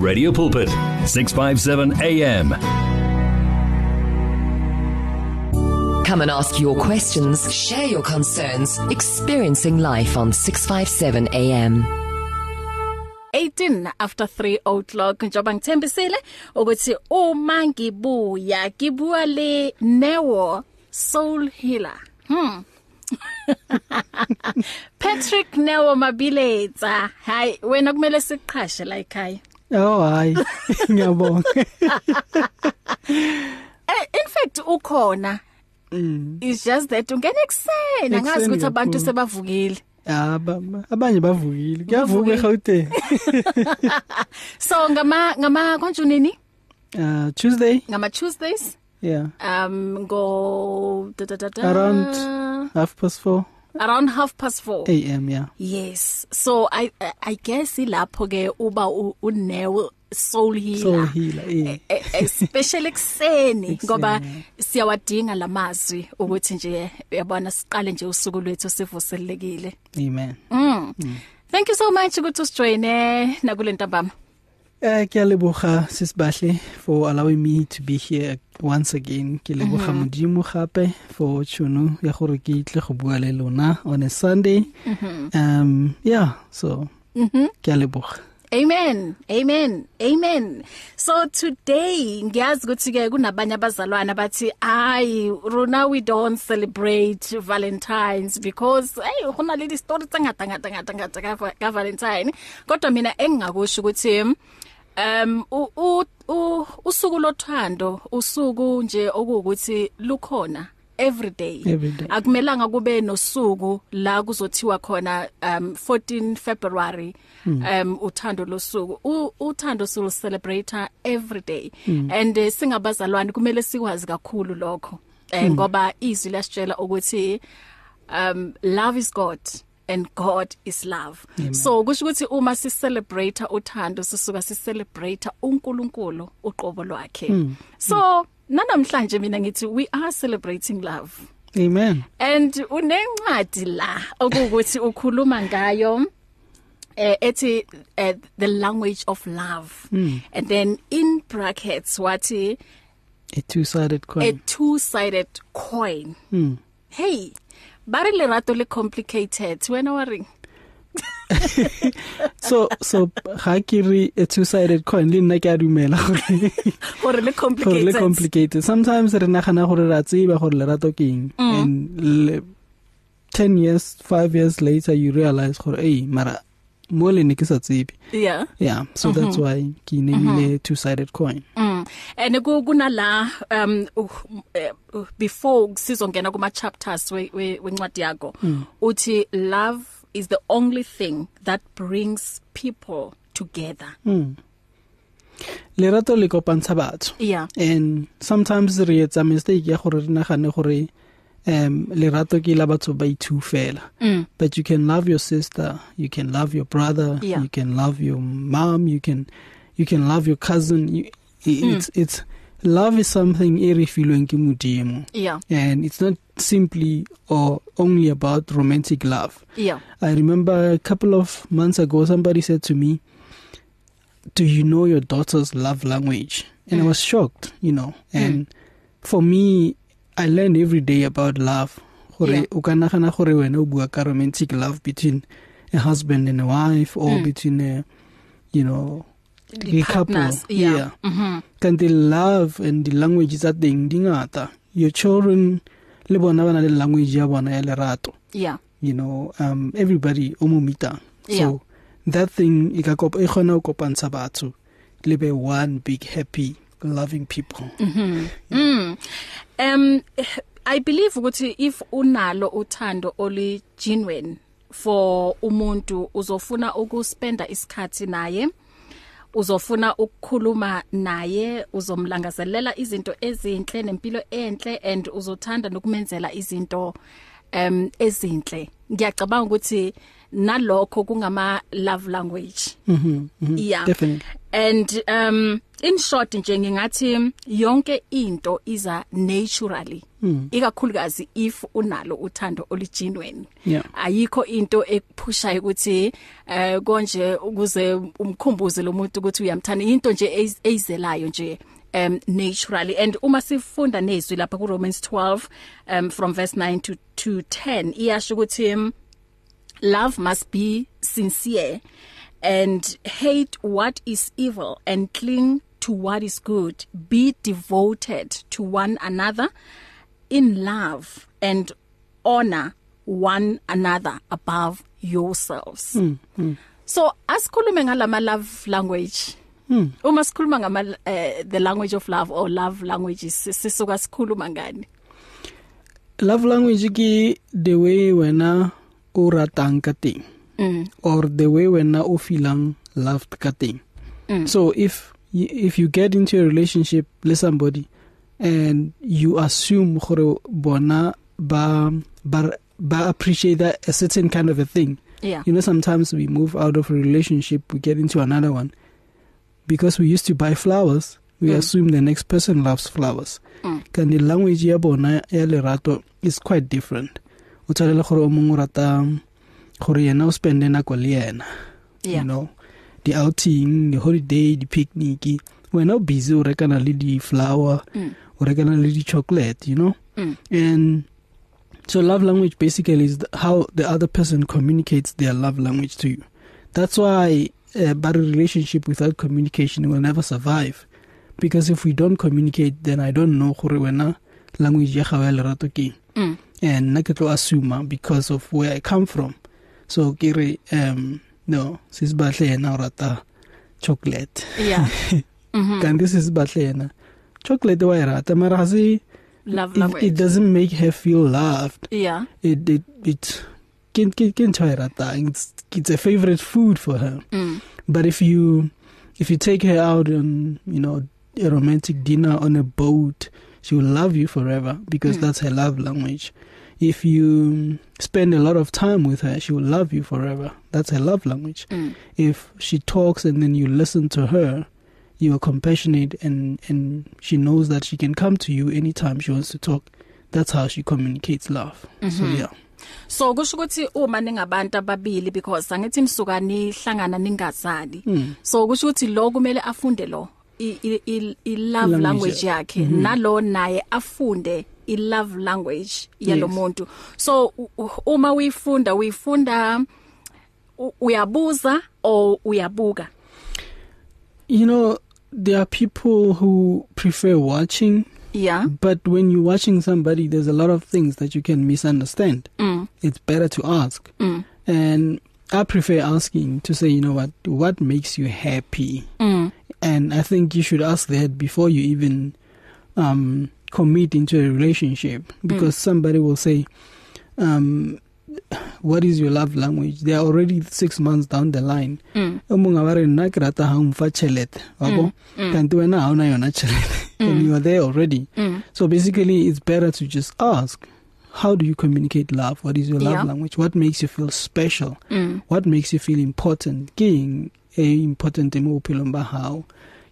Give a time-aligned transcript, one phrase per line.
[0.00, 0.70] Radio Pulpit
[1.06, 2.54] 657 AM
[6.06, 11.86] Come and ask your questions, share your concerns, experiencing life on 657 AM.
[13.34, 16.16] 18 after 3 o'clock njoba ngithembisile
[16.54, 22.00] ukuthi uma ngibuya ngibua le Newo Soul Healer.
[22.28, 22.64] Hmm.
[24.98, 27.10] Patrick Newo Mabiletsa.
[27.26, 29.38] Hayi wena kumele siqhashe la ekhaya
[29.72, 30.36] Oh hayi
[30.90, 31.42] ngiyabonga.
[33.90, 35.40] Eh in fact ukhona.
[35.92, 36.38] Mm.
[36.40, 39.06] It's just that ungena ekseni angazi Ekuseni ukuthi abantu kakhulu.
[39.06, 39.78] sebavukile.
[40.06, 40.60] Aba
[40.90, 41.84] abanye bavukile.
[41.84, 42.88] Kuyavuka eGauteng.
[44.58, 46.32] So ngama ngama konjunini?
[46.94, 47.82] Uh Tuesday.
[47.90, 48.76] Ngama Tuesdays?
[49.00, 49.26] Yeah.
[49.40, 53.44] Um go da, da, da, da, Around- half past 4
[53.78, 54.84] around half past 4
[55.14, 55.46] am yeah.
[55.58, 56.26] Yes.
[56.32, 60.82] So i i, I guess ilapho ke uba u- unewe soul healer.
[60.82, 64.22] Soul healer eh E- especially ekseni Ekuseni, ngoba yeah.
[64.58, 70.34] siyawadinga lamazwi ukuthi nje uyabona siqale nje usuku lwethu sivuselekile amen.
[70.50, 70.94] Mm.
[71.50, 74.10] thank you so much ukuthi usijoine nakulentambama
[74.82, 79.38] Eh ke a leboga sisbahle for allowing me to be here once again.
[79.44, 84.02] Ke leboga modimo gape for tšhono ya gore ke itle go bua le lona on
[84.02, 84.64] a Sunday.
[85.36, 86.88] Um yeah, so
[87.60, 88.24] ke a leboga.
[88.54, 89.16] Amen.
[89.30, 89.86] Amen.
[90.02, 90.64] Amen.
[90.96, 98.96] So today ngiyazi ukuthi ke kunabanye abazalwana bathi ay Rona we don't celebrate Valentines because
[98.96, 102.32] hey khona leli story tsangata ngata ngata ngata ka Valentine
[102.66, 104.34] kodwa mina engingakusho ukuthi
[105.00, 110.66] um u- usuku lothando usuku nje okuwukuthi lukhona
[110.98, 111.62] every day.
[112.08, 117.14] Akumelanga kube nosuku la kuzothiwa khona um 14 February
[117.46, 119.00] um uthando losuku.
[119.40, 121.70] Uthando sil celebrate every day.
[122.10, 124.98] And uh, singabazalwane kumele sikwazi kakhulu lokho
[125.30, 127.40] eh, ngoba izwi lasitshela ukuthi
[128.08, 129.38] um love is God.
[129.92, 131.54] And God is love Amen.
[131.54, 137.56] so kusho ukuthi uma si celebrate uthando sisuka si celebrate uNkulunkulu uqobo lwakhe mm.
[137.78, 141.12] so nanamhlanje mina ngithi we are celebrating love
[141.56, 142.04] Amen.
[142.18, 146.06] and unencwadi la okuthi ukhuluma ngayo
[146.96, 147.66] eh ethi
[147.98, 150.20] uh, the language of love mm.
[150.32, 152.56] and then in brackets wathi
[153.36, 154.22] A two-sided coin.
[154.26, 156.58] a two-sided coin Mm.
[156.88, 157.32] hey
[157.90, 160.26] bare lerato le complicated wena wa reng
[162.48, 163.06] So so
[163.44, 166.50] ga ke re a two-sided coin le nna ke a dumela gore
[167.02, 168.64] gore le gore complicated le complicated.
[168.64, 172.40] Sometimes re nagana gore ra tseba gore lerato ke eng and le,
[173.32, 176.34] 10 years, 5 years later you realize gore hey mara
[176.90, 177.94] mo le ne ke sa tsebe.
[178.12, 181.44] yeah Yeah, so that's why ke nemile two-sided coin.
[181.56, 181.69] Mm.
[182.16, 184.06] And ku kunala um uh,
[184.94, 188.34] uh, before sizongena kuma chapters we we- wencwadi yakho
[188.82, 193.94] uthi love is the only thing that brings people together.
[194.04, 194.36] Mm.
[195.78, 197.14] Lerato le kopantsha batho.
[197.18, 197.46] Yeah.
[197.56, 200.88] and sometimes re etsa mistake ya gore re nagane gore
[201.46, 204.26] um lerato ke la batho ba itu fela Mm.
[204.36, 207.40] but you can love your sister you can love your brother Yeah.
[207.42, 209.26] you can love your mom you can
[209.76, 211.10] you can love your cousin you,
[211.44, 211.76] Mm.
[211.76, 212.22] it's it's
[212.62, 215.40] love is something e re filweng ke modimo Yeah.
[215.48, 219.80] and it's not simply or only about romantic love Yeah.
[220.02, 223.00] I remember a couple of months ago somebody said to me,
[224.34, 226.84] "Do you know your daughter's love language?" And mm.
[226.84, 227.94] I was shocked, you know.
[228.12, 228.52] And mm.
[229.00, 229.76] for me,
[230.16, 231.80] I learned every day about love.
[232.18, 235.24] Gore o ka nagana gore wena o bua ka romantic love between
[235.72, 237.24] a husband and a wife or mm.
[237.24, 237.84] between a
[238.52, 239.04] you know
[239.50, 240.14] The a couple.
[240.14, 240.90] partners, yeah.
[241.04, 241.42] Mhm.
[241.60, 244.50] Kan the love and the language tsa teng di ngata.
[244.74, 245.60] Your children
[246.08, 248.12] le bona bana le language ya bona ya lerato.
[248.32, 248.58] Yeah.
[248.82, 251.38] you know um everybody o mo meetang Yeah.
[251.50, 251.60] so
[252.06, 254.54] that thing e ka kopa e gona go kopantsha batho
[255.04, 258.96] le be one big happy loving people Mm.
[259.58, 260.02] Um
[260.66, 264.38] I believe ukuthi if unalo uthando oli genuine
[264.72, 268.48] for umuntu uzofuna ukuspenda isikhathi naye
[269.34, 276.94] uzofuna ukukhuluma naye uzomlangazelela izinto ezinhle nempilo enhle and uzothanda nokumenzela izinto
[277.52, 278.68] um ezinhle.
[278.92, 279.94] Ngiyacabanga ukuthi
[280.32, 283.28] nalokho kungama love language Mhm.
[283.40, 284.22] mhm, yeah Definitely.
[284.52, 290.48] and um in short nje ngingathi yonke into iza naturally Mm.
[290.50, 293.84] ikakhulukazi if unalo uthando olijinweni Yeah.
[293.94, 296.12] ayikho into ekuphushayo ukuthi
[296.46, 301.58] eh konje ukuze umkhumbuze lo muntu ukuthi uyamthanda into nje eyiz- eyizelayo nje
[301.94, 305.48] um naturally and uma sifunda nezwi lapha ku Romans 12
[305.88, 308.92] um from verse 9 to to 10 iyasho ukuthi um,
[309.82, 311.80] love must be sincere
[312.42, 318.98] and hate what is evil and cling to what is good be devoted to one
[319.02, 319.48] another
[320.30, 321.72] in love and
[322.24, 322.74] honor
[323.06, 326.18] one another above yourselves Mm.
[326.38, 326.56] mm.
[326.84, 329.36] so asikhulume ngalama love language
[329.70, 329.90] Mm.
[330.04, 334.86] uma sikhuluma ngama uh, the language of love or love languages sisuka sikhuluma ngani
[336.20, 338.72] Love language ke the way wena
[339.14, 340.20] o ratang ka teng
[340.58, 343.80] mm or the way wena o feelang loved ka teng.
[344.28, 344.44] Mm.
[344.48, 347.86] So if if you get into a relationship with somebody
[348.38, 351.88] and you assume gore bona ba
[352.24, 354.98] ba ba appreciate that a certain kind of a thing.
[355.22, 358.72] yeah You know sometimes we move out of a relationship we get into another one
[359.66, 361.56] because we used to buy flowers we Mm.
[361.58, 363.40] assume the next person loves flowers.
[363.62, 363.82] Mm.
[363.92, 367.18] Kan the language ya bona ya lerato is quite different.
[367.68, 369.06] O tshwanela gore o mongwe rata
[369.80, 371.44] gore yena o spende nako le yena.
[372.04, 372.48] you know
[373.04, 375.40] the outing the holiday the picnic
[375.72, 379.74] wena o busy o rekana le di flower mm o rekana le di chocolate you
[379.76, 381.04] know mm and
[381.88, 386.08] so love language basically is the, how the other person communicates their love language to
[386.08, 386.22] you
[386.74, 390.86] that's why a bad relationship without communication will never survive.
[391.38, 394.16] Because if we don't communicate then i don't know gore wena
[394.58, 395.94] language ya gago ya lerato ke eng.
[396.16, 396.36] mm.
[396.62, 399.34] And nna ke tlo assume because of where I come from.
[399.88, 403.22] So ke re um no sisibahle yena o rata
[403.80, 404.44] chocolate.
[404.58, 404.86] Yeah.
[405.54, 406.90] Mhm kanti sisibahle yena.
[407.42, 409.00] Chocolate wa e rata mara ga se
[409.46, 410.04] love it, language.
[410.04, 411.88] it doesn't make her feel loved.
[411.90, 412.26] Yeah.
[412.42, 413.42] It it it
[414.08, 417.20] ke ke ke ntho e ratang it's it's a favorite food for her.
[417.32, 417.60] Mm.
[417.88, 418.70] But if you
[419.18, 421.02] if you take her out on you know
[421.36, 423.28] a romantic dinner on a boat
[423.62, 425.20] she will love you forever because Mm.
[425.20, 426.32] that's her love language.
[426.80, 430.52] If you spend a lot of time with her she will love you forever.
[430.72, 431.66] That's her love language.
[431.70, 431.94] Mm.
[432.16, 434.66] If she talks and then you listen to her
[435.18, 439.30] you are compassionate and and she knows that she can come to you anytime she
[439.32, 439.90] wants to talk.
[440.32, 441.86] That's how she communicates love.
[442.00, 442.16] Mm -hmm.
[442.18, 442.36] so Mhm.
[442.38, 442.52] yeah.
[443.08, 448.34] So kusho ukuthi uma ningabantu ababili because angithi msuka nihlangana ningazali mm.
[448.42, 450.28] so kusho ukuthi lo kumele afunde lo
[450.58, 453.00] i i- i i love Language language yakhe Mhm.
[453.02, 456.88] nalo naye afunde i love language yalo Yes.
[457.16, 457.52] so
[458.06, 459.80] uma uyifunda uyifunda
[461.00, 463.08] uyabuza or uyabuka
[464.48, 464.98] you know
[465.44, 470.70] there are people who prefer watching yeah But when you're watching somebody, there's a lot
[470.70, 472.48] of things that you can misunderstand.
[472.58, 474.10] mm It's better to ask.
[474.18, 475.20] mm And
[475.52, 479.04] I prefer asking to say, you know what, what makes you happy?
[479.18, 479.50] mm
[479.82, 482.34] And I think you should ask that before you even
[482.96, 485.32] um, commit into a relationship.
[485.46, 486.66] Because somebody will say,
[487.38, 487.98] um,
[488.82, 490.00] what is your love language?
[490.00, 491.98] They are already six months down the line.
[492.14, 495.52] mm o mongwe a ba re nna ke rata ha mfa tšhelete wa bo mm.
[495.52, 497.44] kanti wena ha ona yona tšhelete and Mm.
[497.44, 500.88] you are there already mm So basically, it's better to just ask,
[501.32, 502.64] how do you communicate love?
[502.64, 503.22] What is your love Yeah.
[503.24, 503.58] language?
[503.58, 504.96] What makes you feel special?
[505.10, 506.90] mm What makes you feel important?
[506.96, 509.64] Ke eng e important mo bophelong ba hao?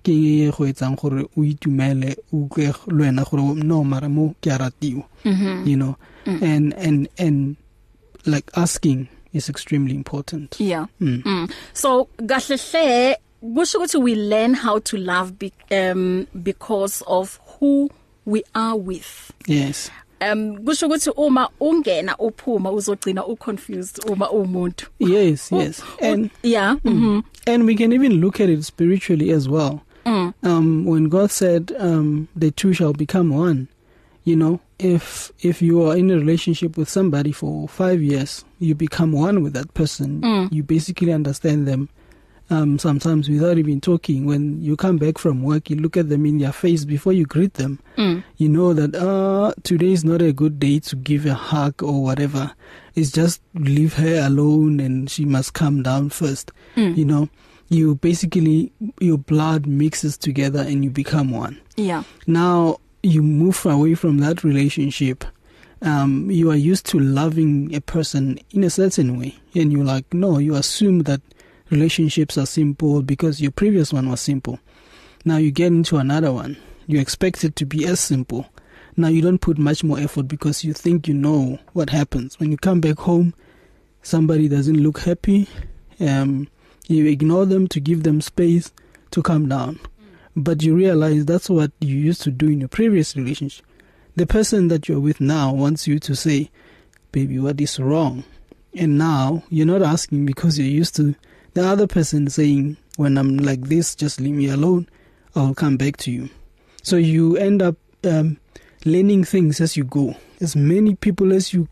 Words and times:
Ke 0.04 0.10
eng 0.12 0.48
e 0.48 0.50
go 0.50 0.64
etsang 0.64 0.96
gore 1.00 1.24
o 1.36 1.40
itumele 1.42 2.14
o 2.32 2.44
utlwe 2.46 2.75
le 2.92 3.04
wena 3.04 3.25
gore 3.25 3.54
no 3.64 3.82
mara 3.84 4.08
mo 4.08 4.34
ke 4.42 4.48
a 4.52 4.58
ratiwa, 4.58 5.04
mhm 5.25 5.66
you 5.66 5.76
know? 5.76 5.96
Mm. 6.26 6.42
And 6.42 6.75
and 6.75 7.08
and 7.18 7.56
like 8.26 8.50
asking 8.56 9.08
is 9.32 9.48
extremely 9.48 9.94
important. 9.94 10.56
yeah 10.60 10.87
Mm. 11.00 11.22
Mm. 11.25 11.50
So 11.72 12.08
kahle 12.26 12.56
hle 12.56 13.16
kusho 13.42 13.78
ukuthi 13.78 14.02
we 14.02 14.14
learn 14.14 14.54
how 14.54 14.78
to 14.80 14.96
love 14.96 15.38
be, 15.38 15.52
um 15.70 16.26
because 16.42 17.02
of 17.06 17.38
who 17.60 17.90
we 18.26 18.42
are 18.54 18.76
with. 18.76 19.30
Yes. 19.46 19.90
Um 20.20 20.56
kusho 20.64 20.87
ukuthi 20.88 21.10
uma 21.16 21.48
ungena 21.60 22.16
uphuma 22.18 22.70
uzogcina 22.72 23.25
uconfused 23.26 24.00
uma 24.10 24.30
umuntu. 24.30 24.87
Yes, 24.98 25.52
U- 25.52 25.58
yes. 25.60 25.80
u- 25.80 26.04
And 26.06 26.30
yeah. 26.42 26.76
Mhm. 26.84 27.22
and 27.46 27.64
we 27.66 27.75
can 27.76 27.92
even 27.92 28.20
look 28.20 28.40
at 28.40 28.48
it 28.50 28.62
spiritually 28.64 29.30
as 29.30 29.48
well. 29.48 29.80
Mm. 30.06 30.32
um, 30.42 30.84
when 30.87 31.04
God 31.10 31.30
said 31.30 31.70
um, 31.78 32.28
the 32.34 32.50
two 32.50 32.72
shall 32.72 32.94
become 32.94 33.28
one, 33.30 33.68
you 34.28 34.37
know, 34.37 34.61
if 34.78 35.32
if 35.40 35.62
you 35.62 35.82
are 35.88 35.97
in 35.97 36.11
a 36.11 36.14
relationship 36.14 36.76
with 36.76 36.88
somebody 36.88 37.32
for 37.32 37.66
five 37.66 38.02
years, 38.02 38.44
you 38.58 38.75
become 38.75 39.12
one 39.12 39.42
with 39.42 39.54
that 39.54 39.73
person. 39.73 40.20
Mm. 40.20 40.52
You 40.52 40.62
basically 40.62 41.12
understand 41.12 41.66
them. 41.66 41.88
Um, 42.50 42.78
sometimes 42.78 43.28
without 43.28 43.58
even 43.58 43.80
talking, 43.80 44.25
when 44.25 44.62
you 44.62 44.75
come 44.76 44.97
back 44.97 45.18
from 45.18 45.42
work, 45.42 45.68
you 45.68 45.76
look 45.76 45.99
at 45.99 46.08
them 46.08 46.25
in 46.25 46.38
their 46.38 46.52
face 46.52 46.85
before 46.85 47.12
you 47.12 47.26
greet 47.26 47.54
them. 47.54 47.78
Mm. 47.97 48.23
You 48.37 48.49
know 48.49 48.73
that 48.75 48.94
uh, 48.94 49.52
today 49.64 49.92
is 49.92 50.04
not 50.04 50.23
a 50.23 50.32
good 50.32 50.58
day 50.58 50.78
to 50.80 50.97
give 50.97 51.26
a 51.26 51.35
hug 51.35 51.82
or 51.82 52.02
whatever. 52.02 52.52
It's 52.94 53.11
just 53.11 53.42
leave 53.54 53.94
her 53.94 54.26
alone 54.26 54.80
and 54.80 55.11
she 55.11 55.25
must 55.25 55.54
calm 55.54 55.82
down 55.82 56.08
first. 56.11 56.52
Mm. 56.76 56.97
You 56.97 57.04
know, 57.04 57.28
you 57.68 57.97
basically 57.97 58.73
your 59.00 59.18
blood 59.18 59.66
mixes 59.66 60.16
together 60.16 60.61
and 60.61 60.85
you 60.85 60.90
become 60.90 61.30
one. 61.30 61.61
Yeah. 61.76 62.04
Now 62.26 62.78
you 63.02 63.23
move 63.23 63.64
away 63.67 63.95
from 63.95 64.19
that 64.19 64.43
relationship 64.45 65.25
um 65.83 66.28
you 66.31 66.50
are 66.50 66.57
used 66.57 66.85
to 66.87 66.99
loving 66.99 67.73
a 67.75 67.81
person 67.81 68.38
in 68.50 68.64
a 68.64 68.71
certain 68.71 69.19
way. 69.19 69.37
And 69.55 69.71
you 69.73 69.85
like 69.85 70.12
no 70.12 70.38
you 70.38 70.55
assume 70.57 71.00
that 71.05 71.21
relationships 71.71 72.37
are 72.37 72.47
simple 72.47 73.02
because 73.02 73.40
your 73.40 73.52
previous 73.52 73.93
one 73.93 74.09
was 74.11 74.21
simple. 74.21 74.59
Now 75.25 75.37
you 75.37 75.50
get 75.50 75.69
into 75.69 75.99
another 75.99 76.33
one. 76.33 76.57
You 76.87 76.99
expect 76.99 77.45
it 77.45 77.55
to 77.57 77.67
be 77.67 77.85
as 77.87 78.00
simple. 78.00 78.47
Now 78.97 79.09
you 79.09 79.23
don't 79.23 79.38
put 79.38 79.59
much 79.59 79.85
more 79.85 80.00
effort 80.00 80.26
because 80.26 80.64
you 80.64 80.73
think 80.73 81.07
you 81.07 81.14
know 81.14 81.59
what 81.75 81.90
happens. 81.90 82.40
When 82.40 82.50
you 82.50 82.57
come 82.57 82.81
back 82.81 82.99
home 82.99 83.35
somebody 84.02 84.49
doesn't 84.49 84.83
look 84.83 85.00
happy 85.00 85.49
um 86.00 86.49
you 86.88 87.07
ignore 87.07 87.45
them 87.47 87.69
to 87.69 87.78
give 87.81 88.02
them 88.02 88.21
space 88.21 88.73
to 89.12 89.23
calm 89.23 89.49
down. 89.49 89.78
But 90.38 90.62
you 90.62 90.75
realize 90.76 91.25
that's 91.25 91.50
what 91.50 91.73
you 91.80 91.97
used 91.97 92.23
to 92.23 92.30
do 92.30 92.47
in 92.47 92.61
your 92.61 92.68
previous 92.68 93.16
relationship. 93.16 93.64
The 94.16 94.26
person 94.26 94.68
that 94.68 94.88
you're 94.88 95.00
with 95.00 95.21
now 95.21 95.52
wants 95.52 95.87
you 95.87 95.99
to 96.00 96.14
say 96.14 96.50
baby 97.12 97.38
what 97.38 97.61
is 97.61 97.78
wrong? 97.78 98.25
And 98.75 98.99
now 98.99 99.42
you're 99.50 99.66
not 99.66 99.83
asking 99.83 100.26
because 100.26 100.59
you're 100.59 100.68
used 100.68 100.95
to 100.97 101.14
the 101.54 101.66
other 101.66 101.87
person 101.87 102.28
saying 102.28 102.76
when 102.97 103.16
i'm 103.16 103.37
like 103.38 103.62
this 103.62 103.95
just 103.95 104.21
leave 104.21 104.35
me 104.35 104.49
alone. 104.49 104.88
I'll 105.35 105.54
come 105.54 105.76
back 105.76 105.97
to 105.99 106.11
you. 106.11 106.30
So 106.83 106.97
you 106.97 107.37
end 107.37 107.62
up 107.62 107.76
um 108.04 108.38
learning 108.85 109.25
things 109.25 109.61
as 109.61 109.76
you 109.76 109.85
go. 109.85 110.14
As 110.40 110.54
many 110.54 110.95
people 110.95 111.33
as 111.33 111.52
you 111.52 111.68